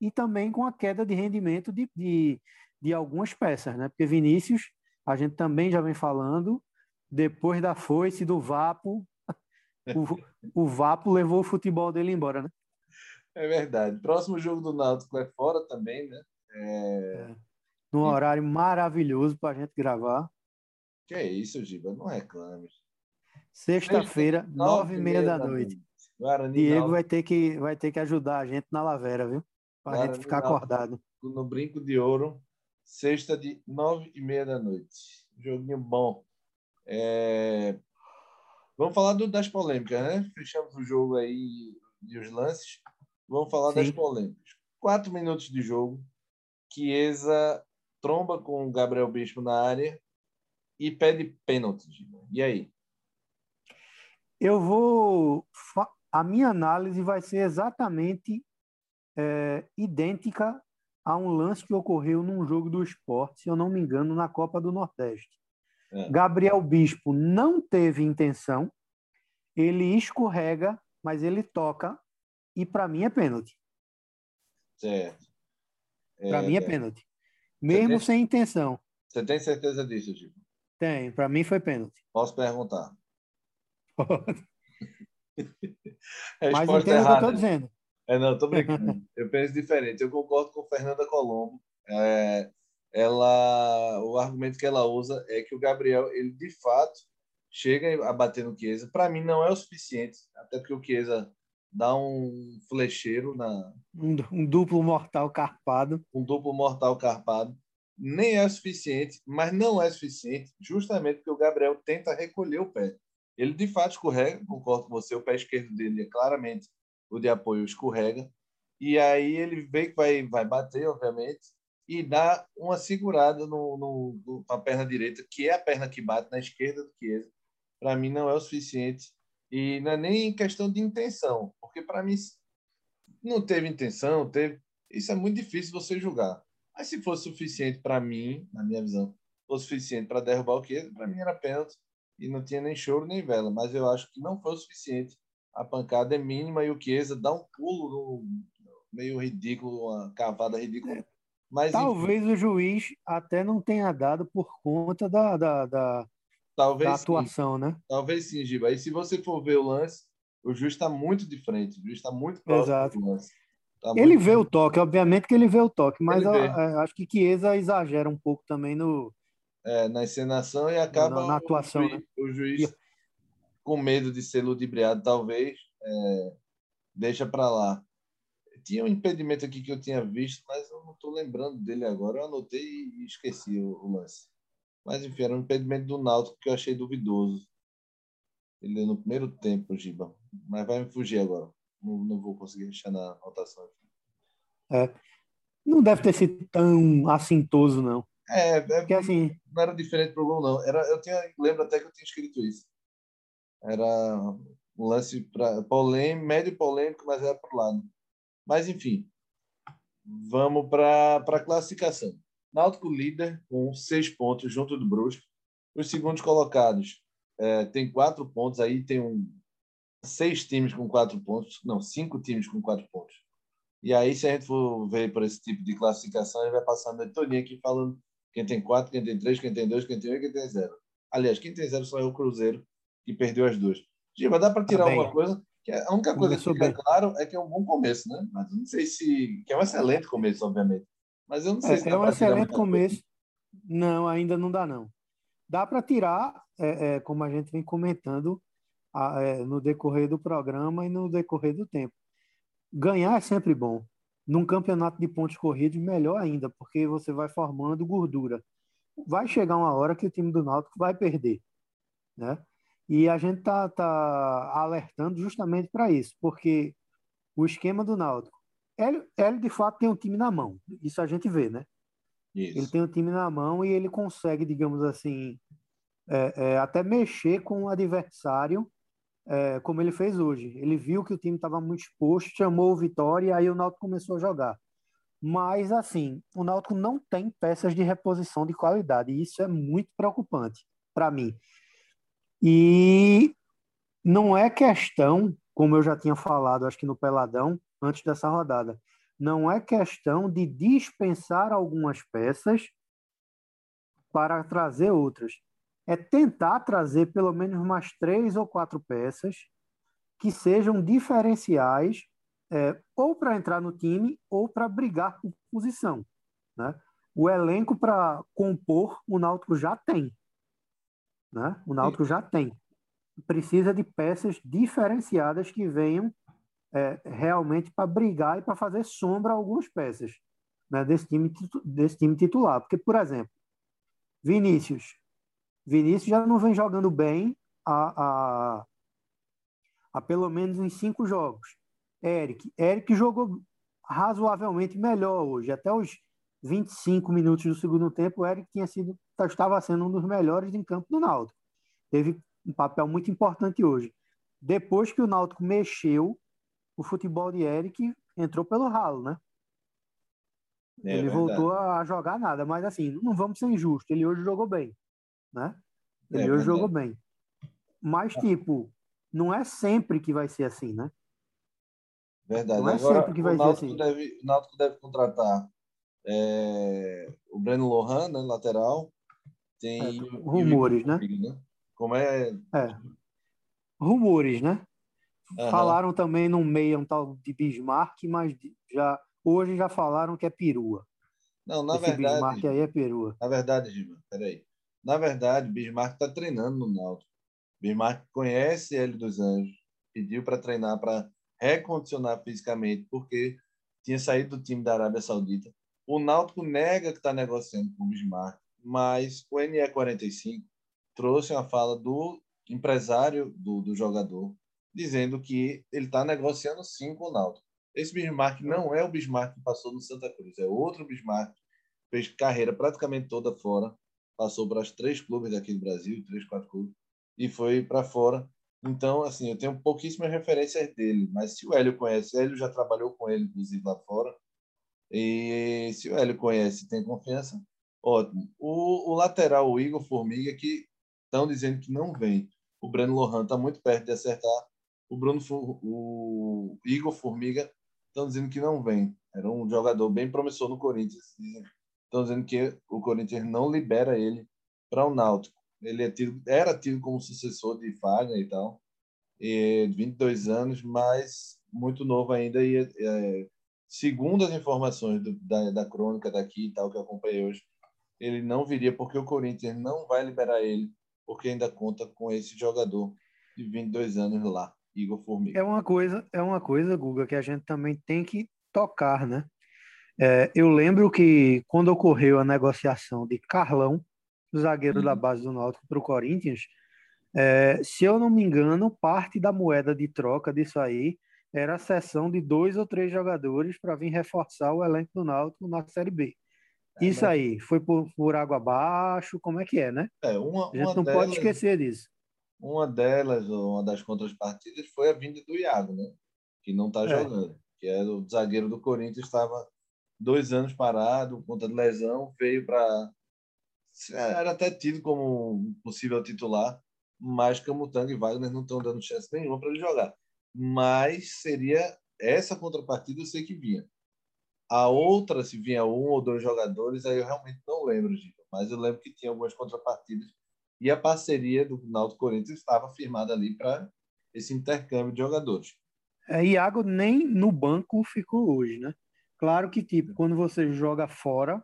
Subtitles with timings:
[0.00, 2.40] e também com a queda de rendimento de, de,
[2.80, 3.88] de algumas peças, né?
[3.88, 4.70] Porque Vinícius,
[5.06, 6.62] a gente também já vem falando,
[7.10, 9.06] depois da foice do Vapo,
[9.94, 12.50] o, o Vapo levou o futebol dele embora, né?
[13.34, 14.00] É verdade.
[14.00, 16.22] Próximo jogo do Náutico é fora também, né?
[16.52, 17.30] É...
[17.30, 17.36] É.
[17.92, 20.30] Num horário maravilhoso para a gente gravar.
[21.06, 21.92] Que é isso, Giba?
[21.92, 22.68] Não reclame.
[23.52, 25.80] Sexta-feira, nove e meia da noite.
[26.18, 29.44] Guarani Diego vai ter, que, vai ter que ajudar a gente na Lavera, viu?
[29.82, 31.00] Para a gente ficar acordado.
[31.22, 32.42] No Brinco de Ouro,
[32.84, 35.26] sexta de nove e meia da noite.
[35.38, 36.24] Joguinho bom.
[36.86, 37.78] É...
[38.76, 40.30] Vamos falar do, das polêmicas, né?
[40.34, 42.80] Fechamos o jogo aí e os lances.
[43.28, 43.74] Vamos falar Sim.
[43.76, 44.56] das polêmicas.
[44.78, 46.02] Quatro minutos de jogo.
[46.72, 47.62] Chiesa
[48.00, 50.00] tromba com o Gabriel Bispo na área
[50.78, 51.86] e pede pênalti.
[52.32, 52.72] E aí?
[54.40, 55.46] Eu vou.
[56.10, 58.44] A minha análise vai ser exatamente
[59.16, 60.60] é, idêntica
[61.04, 64.28] a um lance que ocorreu num jogo do esporte, se eu não me engano, na
[64.28, 65.38] Copa do Nordeste.
[65.92, 66.08] É.
[66.10, 68.70] Gabriel Bispo não teve intenção,
[69.56, 71.98] ele escorrega, mas ele toca,
[72.54, 73.58] e para mim é pênalti.
[74.76, 75.26] Certo.
[76.18, 77.04] É, para mim é pênalti.
[77.60, 77.98] Mesmo tem...
[78.00, 78.78] sem intenção.
[79.08, 80.38] Você tem certeza disso, Chico?
[80.78, 82.00] Tem, para mim foi pênalti.
[82.12, 82.94] Posso perguntar?
[86.40, 87.70] Mas entenda o que eu estou dizendo.
[88.10, 89.00] É, não, tô brincando.
[89.16, 90.02] eu penso diferente.
[90.02, 91.62] Eu concordo com Fernanda Colombo.
[91.88, 92.50] É,
[92.92, 96.98] ela, o argumento que ela usa é que o Gabriel, ele de fato
[97.48, 98.90] chega a bater no Chiesa.
[98.92, 101.32] Para mim não é o suficiente, até porque o Chiesa
[101.72, 107.56] dá um flecheiro na um, um duplo mortal carpado, um duplo mortal carpado.
[107.96, 112.72] Nem é o suficiente, mas não é suficiente, justamente porque o Gabriel tenta recolher o
[112.72, 112.96] pé.
[113.38, 116.68] Ele de fato escorrega, concordo com você, o pé esquerdo dele é claramente
[117.10, 118.30] o de apoio escorrega,
[118.80, 121.40] e aí ele vê que vai, vai bater, obviamente,
[121.86, 126.00] e dá uma segurada no, no, no, na perna direita, que é a perna que
[126.00, 127.30] bate na esquerda do Chiesa.
[127.80, 129.12] Para mim não é o suficiente.
[129.50, 132.14] E não é nem questão de intenção, porque para mim
[133.22, 134.60] não teve intenção, teve.
[134.88, 136.40] Isso é muito difícil você julgar.
[136.76, 139.14] Mas se fosse suficiente para mim, na minha visão,
[139.46, 141.76] fosse suficiente para derrubar o Chiesa, para mim era pênalti
[142.18, 143.50] e não tinha nem choro nem vela.
[143.50, 145.18] Mas eu acho que não foi o suficiente.
[145.54, 148.24] A pancada é mínima e o Chiesa dá um pulo
[148.92, 150.94] meio ridículo, uma cavada ridícula.
[150.94, 151.04] É.
[151.50, 156.06] Mas, Talvez enfim, o juiz até não tenha dado por conta da, da, da,
[156.56, 157.62] Talvez da atuação, sim.
[157.62, 157.76] né?
[157.88, 158.70] Talvez sim, Giba.
[158.70, 160.04] E se você for ver o lance,
[160.44, 163.00] o juiz está muito de frente, o juiz está muito próximo Exato.
[163.00, 163.32] do lance.
[163.82, 166.94] Tá ele vê o toque, obviamente que ele vê o toque, mas eu, é, acho
[166.94, 169.10] que Chiesa exagera um pouco também no
[169.64, 172.06] é, na encenação e acaba na, na atuação, o juiz, né?
[172.18, 172.74] o juiz
[173.62, 176.36] com medo de ser ludibriado, talvez é,
[176.94, 177.84] deixa para lá.
[178.64, 182.18] Tinha um impedimento aqui que eu tinha visto, mas eu não estou lembrando dele agora.
[182.18, 184.28] Eu anotei e esqueci o, o lance.
[184.84, 187.46] Mas, enfim, era um impedimento do Náutico que eu achei duvidoso.
[188.62, 190.14] Ele no primeiro tempo, Giba.
[190.48, 191.50] Mas vai me fugir agora.
[191.82, 193.80] Não, não vou conseguir deixar na anotação aqui.
[194.72, 194.94] É.
[195.64, 198.06] Não deve ter sido tão assintoso, não.
[198.28, 199.30] É, é Porque, assim...
[199.52, 200.62] não era diferente pro gol, não.
[200.66, 202.66] Era, eu tinha, lembro até que eu tinha escrito isso.
[203.62, 203.84] Era
[204.76, 207.82] um lance pra, polêmico, médio polêmico, mas era pro lado.
[208.46, 209.08] Mas, enfim,
[210.04, 212.18] vamos para a classificação.
[212.52, 215.24] Náutico líder com seis pontos junto do Brusque.
[215.74, 217.02] Os segundos colocados
[217.38, 218.58] é, tem quatro pontos.
[218.58, 219.24] Aí tem um,
[220.04, 221.60] seis times com quatro pontos.
[221.64, 223.14] Não, cinco times com quatro pontos.
[223.82, 227.02] E aí, se a gente for ver por esse tipo de classificação, gente vai passando
[227.02, 227.98] a todinha aqui falando
[228.32, 230.74] quem tem quatro, quem tem três, quem tem dois, quem tem e quem tem zero.
[231.10, 232.64] Aliás, quem tem zero só é o Cruzeiro,
[233.04, 233.78] que perdeu as duas.
[234.16, 235.42] Giba, dá para tirar tá alguma coisa?
[235.64, 236.72] Que a única coisa que fica bem.
[236.72, 238.26] claro é que é um bom começo, né?
[238.32, 239.42] Mas não sei se.
[239.46, 240.86] que é um excelente começo, obviamente.
[241.28, 243.02] Mas eu não sei é, se é um excelente começo.
[243.64, 244.88] Não, ainda não dá, não.
[245.48, 248.40] Dá para tirar, é, é, como a gente vem comentando
[248.92, 251.94] a, é, no decorrer do programa e no decorrer do tempo.
[252.72, 253.84] Ganhar é sempre bom.
[254.26, 258.42] Num campeonato de pontos corridos, melhor ainda, porque você vai formando gordura.
[259.06, 261.40] Vai chegar uma hora que o time do Náutico vai perder,
[262.16, 262.38] né?
[262.90, 266.74] E a gente tá, tá alertando justamente para isso, porque
[267.34, 268.40] o esquema do Náutico
[268.76, 270.58] ele, ele, de fato tem um time na mão.
[270.82, 271.64] Isso a gente vê, né?
[272.34, 272.58] Isso.
[272.58, 275.38] Ele tem um time na mão e ele consegue, digamos assim,
[276.08, 278.70] é, é, até mexer com o adversário,
[279.26, 280.56] é, como ele fez hoje.
[280.56, 283.80] Ele viu que o time estava muito exposto, chamou o Vitória e aí o Náutico
[283.80, 284.58] começou a jogar.
[285.20, 289.90] Mas, assim, o Náutico não tem peças de reposição de qualidade e isso é muito
[289.96, 291.34] preocupante para mim.
[292.42, 293.34] E
[294.04, 298.80] não é questão, como eu já tinha falado, acho que no Peladão, antes dessa rodada.
[299.18, 302.68] Não é questão de dispensar algumas peças
[304.10, 305.32] para trazer outras.
[305.86, 309.36] É tentar trazer pelo menos mais três ou quatro peças
[310.18, 312.04] que sejam diferenciais
[312.50, 316.04] é, ou para entrar no time ou para brigar por posição.
[316.56, 316.74] Né?
[317.14, 320.12] O elenco para compor o Náutico já tem.
[321.32, 321.60] Né?
[321.66, 322.52] O Náutico já tem.
[323.26, 326.12] Precisa de peças diferenciadas que venham
[326.72, 330.12] é, realmente para brigar e para fazer sombra a algumas peças
[330.70, 331.32] né, desse, time,
[331.64, 332.60] desse time titular.
[332.60, 333.30] Porque, por exemplo,
[334.22, 334.96] Vinícius.
[335.66, 338.66] Vinícius já não vem jogando bem há, há,
[339.92, 341.56] há pelo menos em cinco jogos.
[342.02, 342.50] Eric.
[342.58, 343.40] Eric jogou
[343.84, 345.50] razoavelmente melhor hoje.
[345.50, 345.98] Até os
[346.42, 350.62] 25 minutos do segundo tempo, o Eric tinha sido, estava sendo um dos melhores em
[350.62, 351.38] campo do Náutico.
[351.90, 353.92] Teve um papel muito importante hoje.
[354.40, 356.18] Depois que o Náutico mexeu
[356.76, 359.16] o futebol de Eric entrou pelo ralo, né?
[360.84, 361.18] É, ele verdade.
[361.18, 363.90] voltou a jogar nada, mas assim, não vamos ser injustos.
[363.90, 364.74] Ele hoje jogou bem,
[365.32, 365.54] né?
[366.10, 366.46] Ele é, hoje verdade.
[366.46, 366.98] jogou bem.
[367.82, 368.72] Mas, tipo,
[369.12, 370.90] não é sempre que vai ser assim, né?
[372.26, 372.60] Verdade.
[372.60, 373.76] Não é Agora, sempre que vai ser assim.
[373.76, 375.50] Deve, o Náutico deve contratar
[376.06, 378.92] é, o Breno Lohan, né, lateral.
[379.60, 380.98] Tem é, rumores, né?
[380.98, 381.38] né?
[381.74, 382.30] Como é?
[382.54, 382.76] É.
[383.80, 384.62] Rumores, né?
[385.38, 385.50] Uhum.
[385.50, 388.36] Falaram também no meio um tal de Bismarck, mas
[388.72, 390.86] já hoje já falaram que é perua.
[391.46, 392.14] Não, na Esse verdade.
[392.14, 393.16] Bismarck aí é perua.
[393.20, 394.44] Na verdade, Giba, peraí.
[394.82, 397.10] Na verdade, Bismarck está treinando no Náutico.
[397.60, 399.54] Bismarck conhece ele dos Anjos,
[399.92, 403.36] pediu para treinar para recondicionar fisicamente, porque
[403.84, 405.52] tinha saído do time da Arábia Saudita.
[405.86, 410.42] O Náutico nega que está negociando com o Bismarck, mas o NE45
[410.94, 414.34] trouxe uma fala do empresário do, do jogador,
[414.74, 417.46] dizendo que ele está negociando sim com o Náutico.
[417.74, 421.32] Esse Bismarck não é o Bismarck que passou no Santa Cruz, é outro Bismarck.
[421.90, 423.74] Fez carreira praticamente toda fora,
[424.16, 426.74] passou para os três clubes daqui do Brasil, três, quatro clubes,
[427.16, 428.28] e foi para fora.
[428.64, 432.48] Então, assim, eu tenho pouquíssimas referências dele, mas se o Hélio conhece, o Hélio já
[432.48, 434.14] trabalhou com ele, inclusive, lá fora,
[434.90, 437.40] e se o Hélio conhece tem confiança,
[437.82, 438.30] ótimo.
[438.38, 440.66] O, o lateral, o Igor Formiga, que
[441.06, 442.28] estão dizendo que não vem.
[442.60, 444.46] O Breno Lohan está muito perto de acertar.
[444.88, 445.20] O Bruno,
[445.62, 447.50] o Igor Formiga
[447.88, 448.96] estão dizendo que não vem.
[449.14, 451.14] Era um jogador bem promissor no Corinthians.
[451.84, 454.26] Estão dizendo que o Corinthians não libera ele
[454.68, 455.36] para o Náutico.
[455.62, 458.62] Ele é tido, era tido como sucessor de Fagner e tal,
[459.20, 462.42] e 22 anos, mas muito novo ainda.
[462.42, 463.28] E é,
[463.68, 467.42] segundo as informações do, da, da crônica daqui e tal que eu acompanhei hoje,
[468.00, 470.70] ele não viria porque o Corinthians não vai liberar ele,
[471.06, 472.94] porque ainda conta com esse jogador
[473.36, 474.52] de 22 anos lá.
[474.74, 475.38] Igor Formiga.
[475.38, 479.24] É uma coisa, é uma coisa, Guga, que a gente também tem que tocar, né?
[480.00, 483.84] É, eu lembro que quando ocorreu a negociação de Carlão,
[484.34, 484.84] zagueiro uhum.
[484.84, 486.46] da base do Náutico, para o Corinthians,
[487.14, 490.96] é, se eu não me engano, parte da moeda de troca disso aí
[491.32, 495.46] era a cessão de dois ou três jogadores para vir reforçar o elenco do Náutico
[495.48, 496.14] na Série B.
[496.80, 497.10] É, Isso mas...
[497.10, 499.88] aí foi por, por, água abaixo, como é que é, né?
[500.02, 501.04] É, uma, a gente não delas...
[501.04, 501.88] pode esquecer disso.
[502.40, 505.92] Uma delas, uma das contrapartidas, foi a vinda do Iago, né?
[506.42, 506.88] Que não está é.
[506.88, 507.38] jogando.
[507.58, 509.46] Que é o zagueiro do Corinthians, estava
[510.00, 512.90] dois anos parado, conta de lesão, veio para.
[513.92, 516.60] Era até tido como possível titular,
[516.98, 519.94] mas Camutanga e Wagner não estão dando chance nenhuma para ele jogar.
[520.34, 523.64] Mas seria essa contrapartida, eu sei que vinha.
[524.50, 528.22] A outra, se vinha um ou dois jogadores, aí eu realmente não lembro, Giba.
[528.32, 530.08] Mas eu lembro que tinha algumas contrapartidas
[530.60, 533.70] e a parceria do Náutico Corinthians estava firmada ali para
[534.12, 535.56] esse intercâmbio de jogadores.
[536.08, 538.74] É, Iago nem no banco ficou hoje, né?
[539.18, 541.42] Claro que, tipo, quando você joga fora,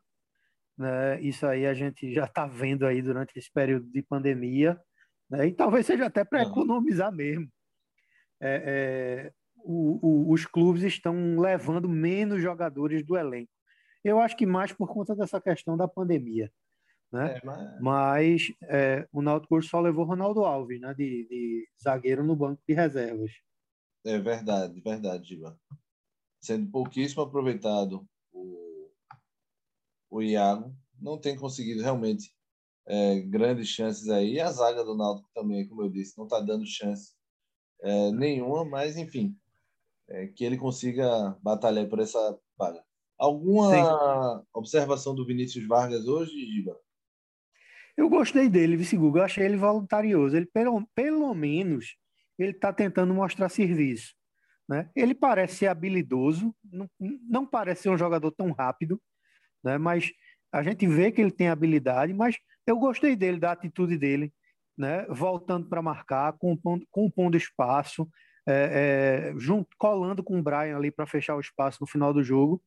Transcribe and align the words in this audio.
né, 0.78 1.20
isso 1.20 1.46
aí 1.46 1.66
a 1.66 1.74
gente 1.74 2.12
já 2.12 2.24
está 2.24 2.46
vendo 2.46 2.86
aí 2.86 3.02
durante 3.02 3.38
esse 3.38 3.50
período 3.52 3.86
de 3.90 4.02
pandemia, 4.02 4.78
né, 5.30 5.46
e 5.48 5.52
talvez 5.54 5.86
seja 5.86 6.06
até 6.06 6.24
para 6.24 6.42
economizar 6.42 7.12
mesmo. 7.12 7.48
É, 8.40 9.28
é, 9.28 9.32
o, 9.66 9.98
o, 10.00 10.32
os 10.32 10.46
clubes 10.46 10.84
estão 10.84 11.38
levando 11.40 11.88
menos 11.88 12.40
jogadores 12.40 13.04
do 13.04 13.16
elenco. 13.16 13.50
Eu 14.04 14.20
acho 14.20 14.36
que 14.36 14.46
mais 14.46 14.72
por 14.72 14.88
conta 14.88 15.14
dessa 15.16 15.40
questão 15.40 15.76
da 15.76 15.88
pandemia. 15.88 16.50
Né? 17.12 17.36
É, 17.36 17.40
mas, 17.44 17.80
mas 17.80 18.52
é, 18.62 19.08
o 19.12 19.20
Náutico 19.20 19.60
só 19.62 19.80
levou 19.80 20.04
Ronaldo 20.04 20.44
Alves, 20.44 20.80
né? 20.80 20.94
De, 20.94 21.26
de, 21.28 21.68
zagueiro 21.82 22.22
no 22.22 22.36
banco 22.36 22.62
de 22.66 22.74
reservas. 22.74 23.32
É 24.04 24.18
verdade, 24.18 24.80
verdade, 24.80 25.28
Giba. 25.28 25.58
Sendo 26.40 26.70
pouquíssimo 26.70 27.22
aproveitado 27.22 28.06
o, 28.32 28.88
o 30.10 30.22
Iago, 30.22 30.72
não 31.00 31.18
tem 31.18 31.36
conseguido 31.36 31.82
realmente 31.82 32.32
é, 32.86 33.18
grandes 33.20 33.68
chances 33.68 34.08
aí. 34.08 34.34
E 34.34 34.40
a 34.40 34.50
zaga 34.52 34.84
do 34.84 34.96
Náutico 34.96 35.28
também, 35.34 35.66
como 35.66 35.82
eu 35.82 35.90
disse, 35.90 36.16
não 36.16 36.26
está 36.26 36.40
dando 36.40 36.64
chance 36.64 37.12
é, 37.80 38.12
nenhuma, 38.12 38.64
mas 38.64 38.96
enfim, 38.96 39.36
é, 40.08 40.26
que 40.28 40.44
ele 40.44 40.56
consiga 40.56 41.36
batalhar 41.42 41.88
por 41.88 42.00
essa 42.00 42.38
vaga. 42.56 42.82
Alguma 43.18 43.70
Sim. 43.70 44.46
observação 44.52 45.14
do 45.14 45.26
Vinícius 45.26 45.66
Vargas 45.66 46.06
hoje, 46.06 46.32
Giba? 46.32 46.76
Eu 47.96 48.10
gostei 48.10 48.48
dele, 48.48 48.76
Vice 48.76 48.96
Google. 48.96 49.20
Eu 49.20 49.24
achei 49.24 49.44
ele 49.44 49.56
voluntarioso. 49.56 50.36
Ele, 50.36 50.46
pelo, 50.46 50.86
pelo 50.94 51.32
menos, 51.34 51.96
ele 52.38 52.50
está 52.50 52.72
tentando 52.72 53.14
mostrar 53.14 53.48
serviço. 53.48 54.14
Né? 54.68 54.90
Ele 54.94 55.14
parece 55.14 55.56
ser 55.56 55.68
habilidoso, 55.68 56.54
não, 56.64 56.90
não 57.00 57.46
parece 57.46 57.82
ser 57.82 57.88
um 57.90 57.96
jogador 57.96 58.32
tão 58.32 58.50
rápido, 58.50 59.00
né? 59.64 59.78
mas 59.78 60.10
a 60.52 60.62
gente 60.62 60.86
vê 60.86 61.10
que 61.12 61.20
ele 61.20 61.30
tem 61.30 61.48
habilidade. 61.48 62.12
Mas 62.12 62.36
eu 62.66 62.76
gostei 62.78 63.16
dele, 63.16 63.38
da 63.38 63.52
atitude 63.52 63.96
dele, 63.96 64.32
né? 64.76 65.06
voltando 65.08 65.68
para 65.68 65.80
marcar, 65.80 66.34
compondo, 66.34 66.86
compondo 66.90 67.36
espaço, 67.36 68.06
é, 68.46 69.32
é, 69.32 69.38
junto, 69.38 69.76
colando 69.76 70.22
com 70.22 70.38
o 70.38 70.42
Brian 70.42 70.76
ali 70.76 70.90
para 70.90 71.06
fechar 71.06 71.36
o 71.36 71.40
espaço 71.40 71.78
no 71.80 71.86
final 71.86 72.12
do 72.12 72.22
jogo 72.22 72.62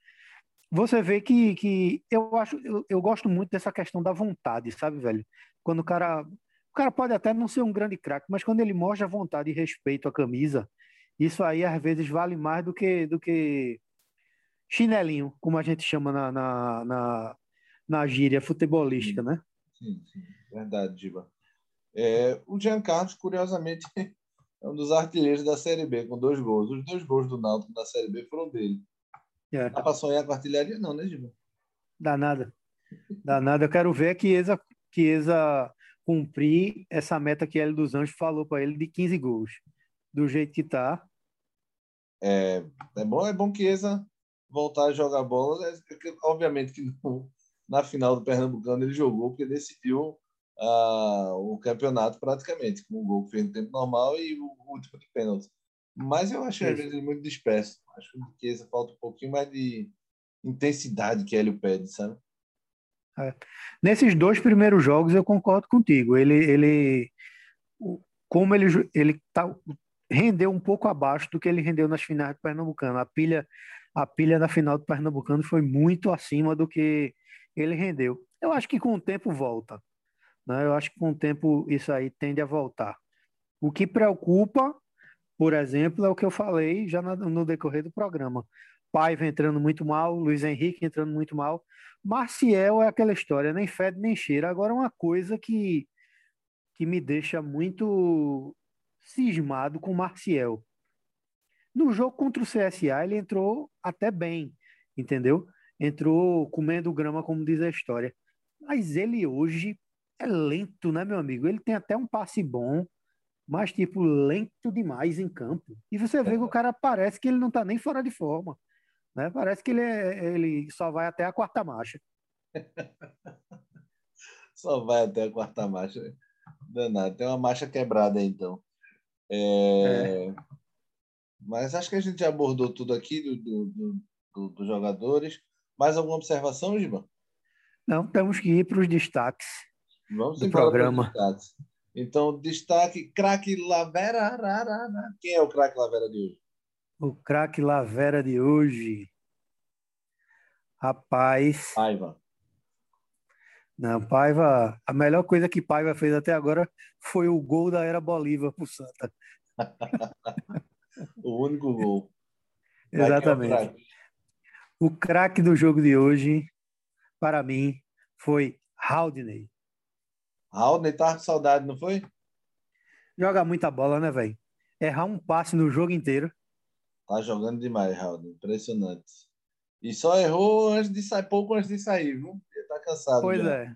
você 0.71 1.01
vê 1.01 1.19
que, 1.19 1.55
que 1.55 2.03
eu 2.11 2.35
acho, 2.35 2.57
eu, 2.63 2.85
eu, 2.87 3.01
gosto 3.01 3.27
muito 3.27 3.49
dessa 3.49 3.71
questão 3.71 4.03
da 4.03 4.13
vontade, 4.13 4.71
sabe, 4.71 4.99
velho? 4.99 5.25
Quando 5.63 5.79
o 5.79 5.83
cara, 5.83 6.21
o 6.21 6.73
cara 6.75 6.91
pode 6.91 7.11
até 7.13 7.33
não 7.33 7.47
ser 7.47 7.63
um 7.63 7.71
grande 7.71 7.97
craque, 7.97 8.27
mas 8.29 8.43
quando 8.43 8.59
ele 8.59 8.73
mostra 8.73 9.07
vontade 9.07 9.49
e 9.49 9.53
respeito 9.53 10.07
à 10.07 10.11
camisa, 10.11 10.69
isso 11.19 11.43
aí 11.43 11.65
às 11.65 11.81
vezes 11.81 12.07
vale 12.07 12.37
mais 12.37 12.63
do 12.63 12.73
que 12.73 13.07
do 13.07 13.19
que 13.19 13.79
chinelinho, 14.67 15.33
como 15.41 15.57
a 15.57 15.63
gente 15.63 15.81
chama 15.81 16.11
na, 16.11 16.31
na, 16.31 16.85
na, 16.85 17.37
na 17.87 18.07
gíria 18.07 18.39
futebolística, 18.39 19.23
sim. 19.23 19.27
né? 19.27 19.41
Sim, 19.73 20.03
sim, 20.05 20.21
verdade, 20.51 20.95
Diva. 20.95 21.27
É, 21.95 22.39
o 22.45 22.59
Jean 22.59 22.79
Carlos, 22.79 23.15
curiosamente, 23.15 23.87
é 24.61 24.67
um 24.67 24.75
dos 24.75 24.91
artilheiros 24.91 25.43
da 25.43 25.55
Série 25.55 25.85
B, 25.85 26.05
com 26.05 26.17
dois 26.17 26.39
gols. 26.39 26.69
Os 26.69 26.83
dois 26.85 27.03
gols 27.03 27.27
do 27.27 27.37
Náutico 27.37 27.71
na 27.73 27.85
Série 27.85 28.09
B 28.09 28.25
foram 28.25 28.49
dele. 28.49 28.81
É. 29.51 29.69
Dá 29.69 29.81
para 29.81 29.93
sonhar 29.93 30.25
com 30.25 30.33
artilharia, 30.33 30.77
não, 30.77 30.93
né, 30.93 31.07
Gilberto? 31.07 31.35
Dá 31.99 32.17
nada. 32.17 32.53
Dá 33.23 33.41
nada. 33.41 33.65
Eu 33.65 33.69
quero 33.69 33.93
ver 33.93 34.15
que 34.15 34.27
Chiesa, 34.27 34.59
Chiesa 34.93 35.73
cumprir 36.05 36.85
essa 36.89 37.19
meta 37.19 37.47
que 37.47 37.57
ele 37.57 37.73
dos 37.73 37.95
Anjos 37.95 38.15
falou 38.15 38.45
para 38.45 38.63
ele 38.63 38.77
de 38.77 38.87
15 38.87 39.17
gols. 39.17 39.51
Do 40.13 40.27
jeito 40.27 40.53
que 40.53 40.63
tá. 40.63 41.03
É, 42.21 42.63
é 42.97 43.05
bom, 43.05 43.25
é 43.25 43.33
bom 43.33 43.51
que 43.51 43.59
Chiesa 43.59 44.05
voltar 44.49 44.85
a 44.85 44.93
jogar 44.93 45.23
bola. 45.23 45.67
É, 45.67 45.73
obviamente 46.23 46.73
que 46.73 46.91
no, 47.03 47.29
na 47.67 47.83
final 47.83 48.15
do 48.15 48.23
Pernambucano 48.23 48.83
ele 48.83 48.93
jogou 48.93 49.29
porque 49.29 49.45
decidiu 49.45 50.17
o 50.61 51.57
campeonato 51.57 52.19
praticamente, 52.19 52.83
com 52.85 53.01
o 53.01 53.05
gol 53.05 53.25
que 53.25 53.31
fez 53.31 53.45
no 53.45 53.51
tempo 53.51 53.71
normal 53.71 54.17
e 54.17 54.39
o, 54.39 54.55
último 54.67 54.99
de 54.99 55.07
pênalti. 55.13 55.47
Mas 55.95 56.31
eu 56.31 56.43
acho 56.43 56.65
às 56.65 56.77
vezes 56.77 56.93
ele 56.93 57.01
muito 57.01 57.21
disperso. 57.21 57.79
Acho 57.97 58.11
que 58.11 58.19
o 58.19 58.33
Chiesa 58.39 58.67
falta 58.69 58.93
um 58.93 58.97
pouquinho 58.97 59.31
mais 59.31 59.49
de 59.49 59.89
intensidade 60.43 61.25
que 61.25 61.35
ele 61.35 61.51
pede, 61.53 61.87
sabe? 61.87 62.17
É. 63.17 63.33
Nesses 63.83 64.15
dois 64.15 64.39
primeiros 64.39 64.83
jogos 64.83 65.13
eu 65.13 65.23
concordo 65.23 65.67
contigo. 65.67 66.15
Ele, 66.15 66.33
ele 66.33 67.11
como 68.29 68.55
ele 68.55 68.89
ele 68.93 69.21
tá 69.33 69.53
rendeu 70.11 70.51
um 70.51 70.59
pouco 70.59 70.87
abaixo 70.87 71.29
do 71.31 71.39
que 71.39 71.47
ele 71.47 71.61
rendeu 71.61 71.87
nas 71.87 72.01
finais 72.01 72.35
do 72.35 72.41
Pernambucano. 72.41 72.97
A 72.97 73.05
pilha, 73.05 73.47
a 73.93 74.07
pilha 74.07 74.39
da 74.39 74.47
final 74.47 74.77
do 74.77 74.85
Pernambucano 74.85 75.43
foi 75.43 75.61
muito 75.61 76.11
acima 76.11 76.55
do 76.55 76.67
que 76.67 77.13
ele 77.55 77.75
rendeu. 77.75 78.17
Eu 78.41 78.51
acho 78.51 78.67
que 78.67 78.79
com 78.79 78.93
o 78.93 79.01
tempo 79.01 79.31
volta. 79.31 79.81
Né? 80.49 80.65
Eu 80.65 80.73
acho 80.73 80.91
que 80.91 80.99
com 80.99 81.11
o 81.11 81.15
tempo 81.15 81.65
isso 81.69 81.93
aí 81.93 82.09
tende 82.09 82.41
a 82.41 82.45
voltar. 82.45 82.97
O 83.61 83.71
que 83.71 83.85
preocupa, 83.85 84.75
por 85.37 85.53
exemplo, 85.53 86.03
é 86.03 86.09
o 86.09 86.15
que 86.15 86.25
eu 86.25 86.31
falei 86.31 86.87
já 86.87 87.01
no 87.01 87.45
decorrer 87.45 87.83
do 87.83 87.91
programa. 87.91 88.43
Paiva 88.91 89.27
entrando 89.27 89.59
muito 89.59 89.85
mal, 89.85 90.15
Luiz 90.15 90.43
Henrique 90.43 90.83
entrando 90.83 91.13
muito 91.13 91.35
mal. 91.35 91.63
Marcial 92.03 92.81
é 92.81 92.87
aquela 92.87 93.13
história, 93.13 93.53
nem 93.53 93.67
fede 93.67 93.99
nem 93.99 94.15
cheira. 94.15 94.49
Agora, 94.49 94.73
uma 94.73 94.89
coisa 94.89 95.37
que, 95.37 95.87
que 96.73 96.85
me 96.85 96.99
deixa 96.99 97.41
muito 97.41 98.55
cismado 99.01 99.79
com 99.79 99.91
o 99.91 99.95
Marcial. 99.95 100.63
No 101.75 101.91
jogo 101.91 102.17
contra 102.17 102.41
o 102.41 102.45
CSA, 102.45 103.03
ele 103.03 103.17
entrou 103.17 103.69
até 103.83 104.09
bem, 104.09 104.51
entendeu? 104.97 105.45
Entrou 105.79 106.49
comendo 106.49 106.91
grama, 106.91 107.21
como 107.21 107.45
diz 107.45 107.61
a 107.61 107.69
história. 107.69 108.13
Mas 108.59 108.95
ele 108.95 109.27
hoje 109.27 109.77
é 110.19 110.25
lento, 110.25 110.91
né, 110.91 111.05
meu 111.05 111.17
amigo? 111.17 111.47
Ele 111.47 111.59
tem 111.59 111.75
até 111.75 111.95
um 111.95 112.05
passe 112.05 112.43
bom, 112.43 112.85
mas, 113.47 113.71
tipo, 113.71 114.01
lento 114.01 114.71
demais 114.71 115.17
em 115.17 115.29
campo. 115.29 115.77
E 115.91 115.97
você 115.97 116.21
vê 116.21 116.31
que 116.31 116.43
o 116.43 116.49
cara 116.49 116.73
parece 116.73 117.19
que 117.19 117.29
ele 117.29 117.37
não 117.37 117.49
tá 117.49 117.63
nem 117.63 117.79
fora 117.79 118.03
de 118.03 118.11
forma. 118.11 118.57
Né? 119.15 119.29
Parece 119.29 119.63
que 119.63 119.71
ele, 119.71 119.81
é, 119.81 120.33
ele 120.33 120.69
só 120.71 120.91
vai 120.91 121.07
até 121.07 121.23
a 121.23 121.33
quarta 121.33 121.63
marcha. 121.63 121.99
só 124.53 124.83
vai 124.85 125.03
até 125.03 125.23
a 125.23 125.31
quarta 125.31 125.67
marcha. 125.67 125.99
Danado. 126.61 127.15
Tem 127.15 127.25
uma 127.25 127.37
marcha 127.37 127.67
quebrada 127.67 128.19
aí, 128.19 128.27
então. 128.27 128.61
É... 129.31 130.27
É. 130.27 130.35
Mas 131.41 131.73
acho 131.73 131.89
que 131.89 131.95
a 131.95 132.01
gente 132.01 132.19
já 132.19 132.27
abordou 132.27 132.71
tudo 132.71 132.93
aqui 132.93 133.21
dos 133.23 133.41
do, 133.41 133.65
do, 133.65 134.01
do, 134.35 134.49
do, 134.49 134.65
jogadores. 134.65 135.41
Mais 135.77 135.97
alguma 135.97 136.17
observação, 136.17 136.77
Giba? 136.77 137.07
Não, 137.87 138.05
temos 138.05 138.39
que 138.39 138.51
ir 138.51 138.65
para 138.65 138.81
os 138.81 138.87
destaques 138.87 139.47
Vamos 140.09 140.39
do 140.39 140.49
programa. 140.49 141.11
Então, 141.95 142.39
destaque, 142.39 143.11
craque 143.11 143.55
Lavera. 143.55 144.37
Quem 145.19 145.35
é 145.35 145.41
o 145.41 145.47
craque 145.47 145.77
Lavera 145.77 146.09
de 146.09 146.17
hoje? 146.17 146.39
O 146.99 147.15
craque 147.15 147.61
Lavera 147.61 148.23
de 148.23 148.39
hoje. 148.39 149.09
Rapaz. 150.81 151.73
Paiva. 151.75 152.19
Não, 153.77 154.05
Paiva. 154.05 154.81
A 154.85 154.93
melhor 154.93 155.23
coisa 155.23 155.47
que 155.47 155.61
Paiva 155.61 155.93
fez 155.93 156.13
até 156.13 156.33
agora 156.33 156.69
foi 156.99 157.27
o 157.27 157.39
gol 157.39 157.69
da 157.69 157.83
Era 157.83 158.01
Bolívar 158.01 158.51
pro 158.51 158.65
Santa. 158.65 159.13
o 161.23 161.45
único 161.45 161.73
gol. 161.73 162.11
Exatamente. 162.91 163.75
o 164.79 164.89
craque 164.89 165.41
do 165.41 165.55
jogo 165.55 165.81
de 165.81 165.95
hoje, 165.95 166.45
para 167.19 167.43
mim, 167.43 167.75
foi 168.17 168.59
Haldney. 168.75 169.47
Haldney 170.51 170.93
tá 170.93 171.13
com 171.13 171.19
saudade, 171.19 171.65
não 171.65 171.77
foi? 171.77 172.03
Joga 173.17 173.43
muita 173.43 173.69
bola, 173.69 173.99
né, 173.99 174.11
velho? 174.11 174.37
Errar 174.79 175.05
um 175.05 175.19
passe 175.19 175.55
no 175.55 175.69
jogo 175.69 175.91
inteiro. 175.91 176.31
Tá 177.07 177.21
jogando 177.21 177.59
demais, 177.59 177.97
Raul. 177.97 178.23
Impressionante. 178.23 179.27
E 179.81 179.93
só 179.93 180.19
errou 180.19 180.73
antes 180.73 180.91
de 180.91 181.01
sair, 181.01 181.23
pouco 181.23 181.55
antes 181.55 181.69
de 181.69 181.79
sair, 181.79 182.15
viu? 182.15 182.39
Ele 182.55 182.67
tá 182.67 182.79
cansado. 182.79 183.21
Pois 183.21 183.41
já. 183.41 183.55
é. 183.55 183.75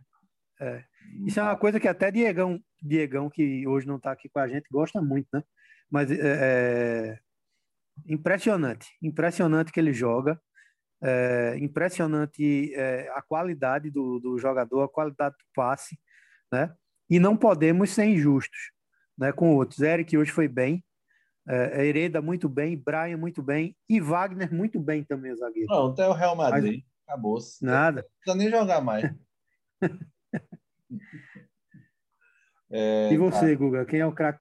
é. 0.61 0.85
Isso 1.25 1.39
é 1.39 1.43
uma 1.43 1.57
coisa 1.57 1.79
que 1.79 1.87
até 1.87 2.11
Diegão, 2.11 2.59
Diegão, 2.81 3.29
que 3.29 3.67
hoje 3.67 3.87
não 3.87 3.99
tá 3.99 4.11
aqui 4.11 4.29
com 4.29 4.39
a 4.39 4.47
gente, 4.47 4.65
gosta 4.71 5.01
muito, 5.01 5.27
né? 5.33 5.43
Mas 5.89 6.11
é, 6.11 6.17
é 6.17 7.19
impressionante. 8.07 8.87
Impressionante 9.01 9.71
que 9.71 9.79
ele 9.79 9.93
joga. 9.93 10.39
É, 11.01 11.57
impressionante 11.59 12.73
é, 12.75 13.09
a 13.13 13.21
qualidade 13.21 13.89
do, 13.89 14.19
do 14.19 14.37
jogador, 14.37 14.83
a 14.83 14.89
qualidade 14.89 15.35
do 15.35 15.45
passe, 15.53 15.97
né? 16.53 16.73
E 17.09 17.19
não 17.19 17.35
podemos 17.35 17.89
ser 17.89 18.05
injustos 18.05 18.71
né, 19.17 19.31
com 19.31 19.55
outros. 19.55 19.79
Eric 19.79 20.15
hoje 20.15 20.31
foi 20.31 20.47
bem, 20.47 20.85
é, 21.47 21.85
Hereda 21.85 22.21
muito 22.21 22.47
bem, 22.47 22.77
Brian 22.77 23.17
muito 23.17 23.41
bem 23.41 23.75
e 23.89 23.99
Wagner 23.99 24.53
muito 24.53 24.79
bem 24.79 25.03
também, 25.03 25.31
o 25.31 25.35
zagueiro. 25.35 25.67
Não, 25.67 25.87
até 25.87 26.07
o 26.07 26.13
Real 26.13 26.35
Madrid. 26.35 26.83
Mas... 26.83 26.93
Acabou. 27.05 27.37
-se. 27.37 27.65
Nada. 27.65 28.01
Não 28.01 28.09
precisa 28.19 28.35
nem 28.37 28.49
jogar 28.49 28.81
mais. 28.81 29.03
é, 32.71 33.11
e 33.11 33.17
você, 33.17 33.51
tá. 33.51 33.55
Guga, 33.55 33.85
quem 33.85 33.99
é 33.99 34.05
o 34.05 34.13
craque? 34.13 34.39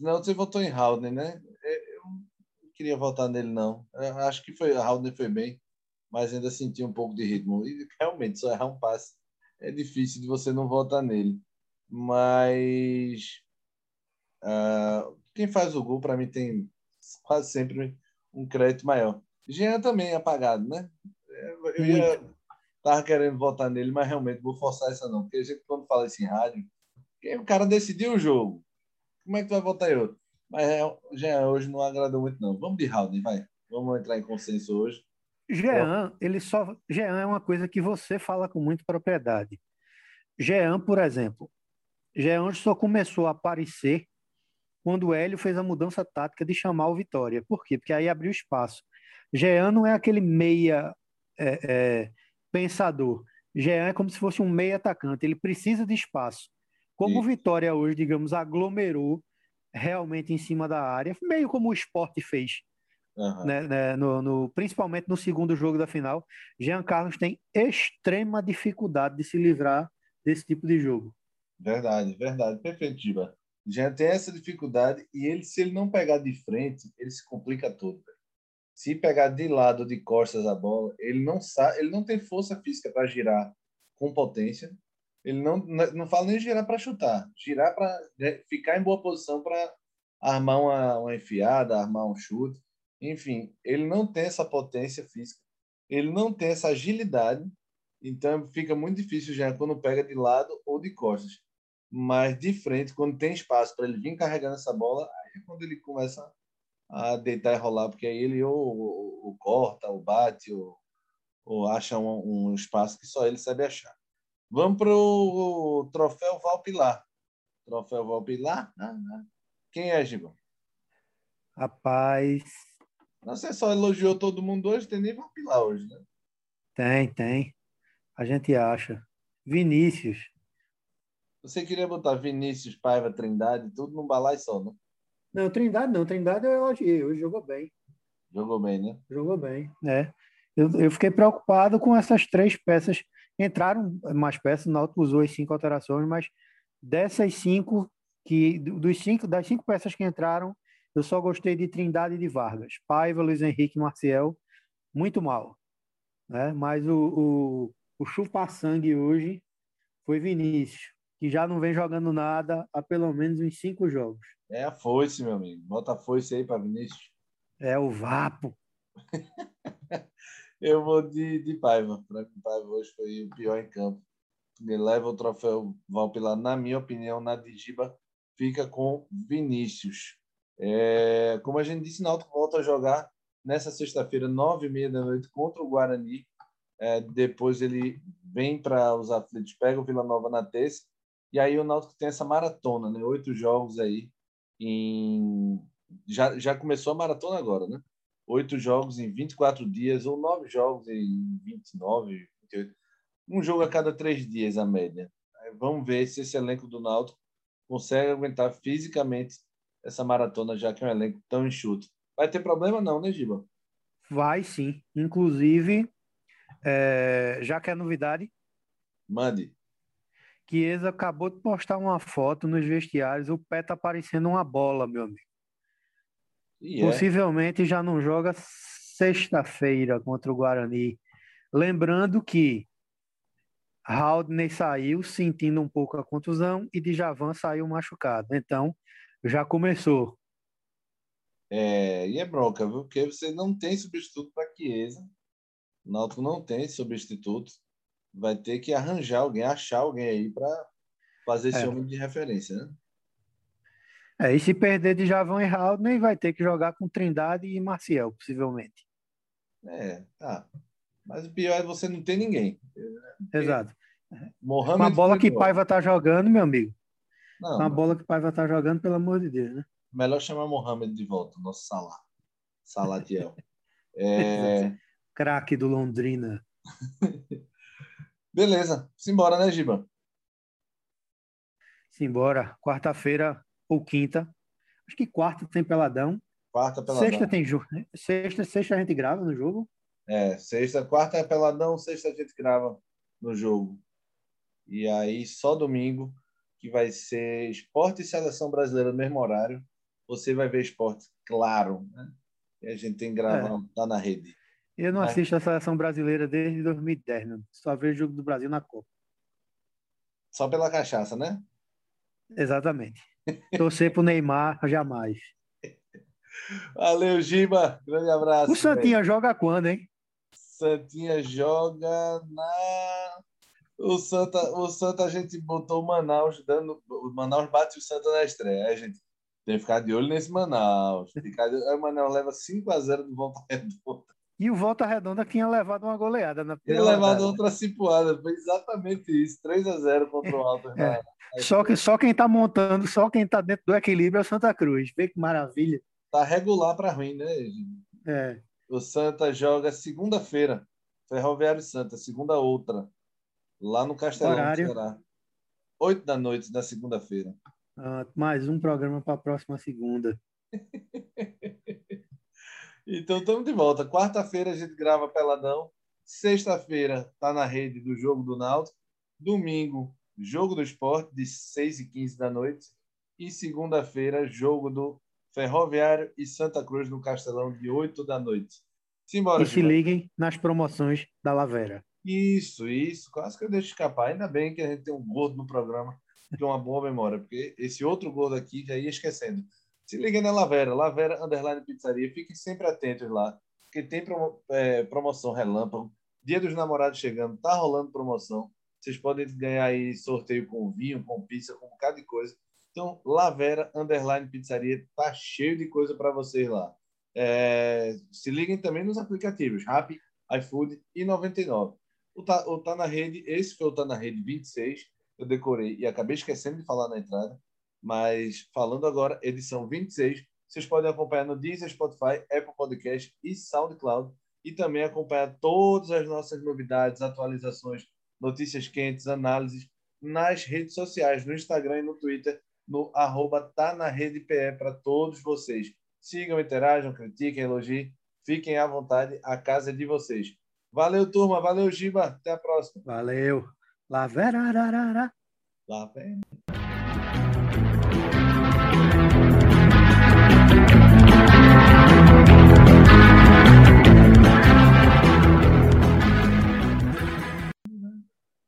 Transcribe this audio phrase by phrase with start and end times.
[0.00, 1.40] Não, você votou em Haldner, né?
[1.62, 3.86] É, eu não queria votar nele, não.
[3.94, 5.60] Eu acho que foi, Haldner foi bem,
[6.10, 7.64] mas ainda senti um pouco de ritmo.
[7.64, 9.12] E realmente, só errar um passe
[9.62, 11.40] é difícil de você não votar nele.
[11.88, 13.42] Mas
[14.42, 16.70] uh, quem faz o gol, para mim, tem
[17.22, 17.96] quase sempre
[18.34, 19.22] um crédito maior.
[19.46, 20.90] Jean também é apagado, né?
[21.76, 22.20] Eu ia,
[22.82, 25.22] tava querendo votar nele, mas realmente vou forçar essa não.
[25.22, 26.64] Porque a gente, quando fala isso em rádio,
[27.40, 28.64] o cara decidiu o jogo.
[29.24, 30.16] Como é que tu vai votar eu?
[30.50, 32.58] Mas é, Jean hoje não agradou muito, não.
[32.58, 33.46] Vamos de Haldane, vai.
[33.70, 35.04] Vamos entrar em consenso hoje.
[35.50, 36.76] Jean, ele só.
[36.88, 39.60] Jean é uma coisa que você fala com muita propriedade.
[40.38, 41.50] Jean, por exemplo,
[42.16, 44.06] Jean só começou a aparecer
[44.82, 47.44] quando o Hélio fez a mudança tática de chamar o Vitória.
[47.46, 47.78] Por quê?
[47.78, 48.82] Porque aí abriu espaço.
[49.32, 50.94] Jean não é aquele meia
[51.38, 52.10] é, é,
[52.50, 53.24] pensador.
[53.54, 55.24] Jean é como se fosse um meia atacante.
[55.24, 56.50] Ele precisa de espaço.
[56.96, 59.22] Como o Vitória hoje, digamos, aglomerou
[59.74, 62.60] realmente em cima da área, meio como o esporte fez.
[63.16, 63.44] Uhum.
[63.44, 66.26] Né, né, no, no, principalmente no segundo jogo da final,
[66.58, 69.90] Jean Carlos tem extrema dificuldade de se livrar
[70.24, 71.14] desse tipo de jogo.
[71.60, 72.60] Verdade, verdade.
[72.60, 77.10] Perfeito, Giba já tem essa dificuldade e ele, se ele não pegar de frente, ele
[77.10, 78.02] se complica todo.
[78.74, 82.60] Se pegar de lado, de costas a bola, ele não sabe, ele não tem força
[82.60, 83.54] física para girar
[83.96, 84.70] com potência.
[85.24, 89.42] Ele não não fala nem girar para chutar, girar para né, ficar em boa posição
[89.42, 89.72] para
[90.20, 92.60] armar uma, uma enfiada, armar um chute.
[93.02, 95.40] Enfim, ele não tem essa potência física,
[95.88, 97.44] ele não tem essa agilidade,
[98.00, 101.42] então fica muito difícil já quando pega de lado ou de costas
[101.92, 105.62] mas de frente, quando tem espaço para ele vir carregando essa bola, aí é quando
[105.62, 106.32] ele começa
[106.88, 110.78] a deitar e rolar, porque aí ele ou, ou, ou corta, ou bate, ou,
[111.44, 113.94] ou acha um, um, espaço que só ele sabe achar.
[114.50, 117.04] Vamos para o troféu Valpilar.
[117.66, 118.72] Troféu Valpilar?
[118.78, 119.24] Ah, ah.
[119.70, 120.34] Quem é, Gibão?
[121.54, 122.42] Rapaz.
[123.24, 126.00] Você só elogiou todo mundo hoje, tem nem Valpilar hoje, né?
[126.74, 127.54] Tem, tem.
[128.16, 129.02] A gente acha.
[129.44, 130.18] Vinícius.
[131.42, 134.72] Você queria botar Vinícius, Paiva, Trindade, tudo num balai só, né?
[135.32, 136.04] Não, Trindade não.
[136.04, 137.04] Trindade eu elogiei.
[137.04, 137.72] Hoje jogou bem.
[138.32, 138.98] Jogou bem, né?
[139.10, 140.12] Jogou bem, né?
[140.56, 143.02] Eu, eu fiquei preocupado com essas três peças.
[143.38, 146.28] Entraram mais peças, o Náutico usou as cinco alterações, mas
[146.82, 147.90] dessas cinco,
[148.24, 150.54] que dos cinco, das cinco peças que entraram,
[150.94, 152.74] Eu só gostei de Trindade e de Vargas.
[152.86, 154.36] Paiva, Luiz Henrique Marcial,
[154.94, 155.58] muito mal.
[156.28, 156.52] Né?
[156.52, 159.42] Mas o, o, o chupa-sangue hoje
[160.04, 164.26] foi Vinícius, que já não vem jogando nada há pelo menos uns cinco jogos.
[164.50, 165.62] É a foice, meu amigo.
[165.64, 167.10] Bota a foice aí para Vinícius.
[167.58, 168.56] É o Vapo.
[170.60, 172.04] Eu vou de, de Paiva.
[172.06, 174.02] Para mim, Paiva hoje foi o pior em campo.
[174.60, 177.98] Ele leva o troféu Valpilar, na minha opinião, na Digiba,
[178.36, 180.18] fica com Vinícius.
[180.58, 183.10] É, como a gente disse, Náutico volta a jogar
[183.44, 186.26] nessa sexta-feira, nove e meia da noite, contra o Guarani.
[186.80, 190.82] É, depois ele vem para os aflitos, pega o Vila Nova na terça.
[191.32, 193.02] E aí o Náutico tem essa maratona, né?
[193.02, 194.10] Oito jogos aí.
[194.60, 195.60] Em...
[196.06, 197.80] Já, já começou a maratona agora, né?
[198.26, 202.74] Oito jogos em 24 dias, ou nove jogos em 29, 28.
[203.28, 205.10] Um jogo a cada três dias, a média.
[205.58, 207.18] Vamos ver se esse elenco do Náutico
[207.68, 209.36] consegue aguentar fisicamente
[209.84, 211.86] essa maratona, já que é um elenco tão enxuto.
[212.16, 213.44] Vai ter problema não, né, Giba?
[214.10, 214.82] Vai sim.
[214.94, 215.88] Inclusive,
[216.64, 218.30] é, já que é novidade.
[219.08, 219.54] Mande.
[220.48, 225.04] Chiesa acabou de postar uma foto nos vestiários, o pé tá parecendo uma bola, meu
[225.04, 225.18] amigo.
[226.62, 226.80] É.
[226.82, 231.00] Possivelmente já não joga sexta-feira contra o Guarani.
[231.52, 232.68] Lembrando que
[233.84, 238.28] Haldney saiu sentindo um pouco a contusão e Djavan saiu machucado.
[238.34, 238.76] Então,
[239.24, 240.18] já começou.
[241.50, 242.82] É, e é bronca, viu?
[242.82, 245.06] Porque você não tem substituto para Chiesa.
[245.84, 247.52] O Náutico não tem substituto.
[248.14, 250.66] Vai ter que arranjar alguém, achar alguém aí para
[251.26, 251.68] fazer esse é.
[251.68, 252.72] homem de referência, né?
[254.20, 257.60] É, e se perder de Javão e Haldney, vai ter que jogar com Trindade e
[257.60, 258.86] Marcial, possivelmente.
[259.66, 260.46] É, tá.
[261.04, 262.60] Mas o pior é você não ter ninguém.
[263.34, 263.74] Exato.
[264.40, 266.72] Mohamed uma bola que Paiva tá jogando, meu amigo.
[267.42, 269.64] Não, uma bola que Paiva tá jogando, pelo amor de Deus, né?
[269.92, 271.98] Melhor chamar Mohamed de volta, nosso Salah.
[272.64, 273.34] Salatiel.
[273.98, 274.72] é...
[275.12, 276.40] Craque do Londrina.
[278.32, 278.88] Beleza.
[278.96, 279.84] Simbora, né, Giba?
[281.90, 282.56] Simbora.
[282.62, 284.32] Quarta-feira ou quinta.
[284.86, 286.22] Acho que quarta tem peladão.
[286.52, 287.08] Quarta peladão.
[287.08, 287.66] Sexta tem jogo.
[287.72, 287.84] Né?
[287.94, 289.68] Sexta, sexta a gente grava no jogo.
[290.08, 292.80] É, sexta, quarta é peladão, sexta a gente grava
[293.20, 293.78] no jogo.
[294.66, 296.14] E aí só domingo,
[296.62, 299.60] que vai ser esporte e seleção brasileira no mesmo horário.
[300.06, 301.84] Você vai ver esporte, claro.
[301.92, 302.12] Né?
[302.62, 303.62] E a gente tem que gravar, é.
[303.74, 304.32] tá na rede.
[304.78, 305.06] Eu não é.
[305.06, 307.40] assisto a seleção brasileira desde 2010, né?
[307.50, 308.86] só vejo o jogo do Brasil na Copa.
[310.30, 311.42] Só pela cachaça, né?
[312.30, 313.02] Exatamente.
[313.58, 315.18] Torcer pro Neymar jamais.
[316.76, 317.82] Valeu, Giba.
[317.84, 318.52] Grande abraço.
[318.52, 319.04] O Santinha véio.
[319.04, 319.90] joga quando, hein?
[320.32, 323.22] Santinha joga na.
[323.82, 326.80] O Santa, o Santa a gente botou o Manaus dando.
[326.88, 328.68] O Manaus bate o Santa na estreia.
[328.68, 328.98] A gente
[329.44, 331.10] tem que ficar de olho nesse Manaus.
[331.10, 331.56] Ficar de...
[331.56, 334.04] Aí o Manaus leva 5 a 0 do Volta Redonda.
[334.38, 338.20] E o Volta Redonda tinha levado uma goleada na Tinha levado outra cipuada.
[338.22, 339.40] Foi exatamente isso.
[339.42, 340.68] 3 a 0 contra o Alto.
[340.70, 341.02] É.
[341.38, 344.54] Só, que, só quem está montando, só quem está dentro do equilíbrio é o Santa
[344.54, 344.92] Cruz.
[344.96, 345.80] Vê que maravilha.
[346.10, 347.26] Tá regular para ruim, né?
[348.06, 348.40] É.
[348.68, 350.66] O Santa joga segunda-feira.
[351.08, 352.86] Ferroviário Santa, segunda outra.
[353.62, 354.66] Lá no Castelão, Horário.
[354.66, 354.98] Ceará.
[355.78, 357.32] Oito da noite da segunda-feira.
[357.78, 360.20] Ah, mais um programa para a próxima segunda.
[362.84, 363.88] então estamos de volta.
[363.88, 365.70] Quarta-feira a gente grava Peladão.
[366.04, 368.76] Sexta-feira está na rede do Jogo do Náutico.
[369.16, 372.66] Domingo, Jogo do Esporte, de 6 e 15 da noite.
[373.16, 375.00] E segunda-feira, jogo do
[375.32, 378.56] Ferroviário e Santa Cruz no Castelão, de 8 da noite.
[379.06, 381.84] Simbora, e se liguem nas promoções da Lavera.
[382.04, 383.10] Isso, isso.
[383.10, 384.10] Quase que eu deixo escapar.
[384.10, 385.96] Ainda bem que a gente tem um gordo no programa,
[386.36, 389.42] que é uma boa memória, porque esse outro gordo aqui já ia esquecendo.
[389.86, 392.12] Se liguem na Lavera, Lavera Underline Pizzaria.
[392.12, 395.92] Fiquem sempre atentos lá, porque tem promo, é, promoção relâmpago.
[396.24, 398.50] Dia dos namorados chegando, tá rolando promoção.
[398.80, 402.34] Vocês podem ganhar aí sorteio com vinho, com pizza, com um bocado de coisa.
[402.70, 406.74] Então, Lavera Underline Pizzaria tá cheio de coisa para vocês lá.
[407.14, 410.00] É, se liguem também nos aplicativos Rappi,
[410.32, 411.76] iFood e 99.
[412.14, 414.86] O tá, o tá na rede, esse foi o Tá na Rede 26,
[415.18, 417.40] eu decorei e acabei esquecendo de falar na entrada,
[417.82, 424.14] mas falando agora, edição 26, vocês podem acompanhar no Deezer, Spotify, Apple Podcast e SoundCloud
[424.44, 427.86] e também acompanhar todas as nossas novidades, atualizações,
[428.20, 429.66] notícias quentes, análises
[430.00, 434.74] nas redes sociais, no Instagram e no Twitter, no arroba tá na rede PE para
[434.74, 435.72] todos vocês.
[436.00, 437.92] Sigam, interajam, critiquem, elogiem.
[438.24, 440.36] Fiquem à vontade, a casa é de vocês.
[440.72, 441.40] Valeu, turma.
[441.40, 442.04] Valeu, Giba.
[442.04, 442.82] Até a próxima.
[442.84, 443.44] Valeu.
[443.90, 445.12] Lavera.
[445.68, 446.61] Lavera.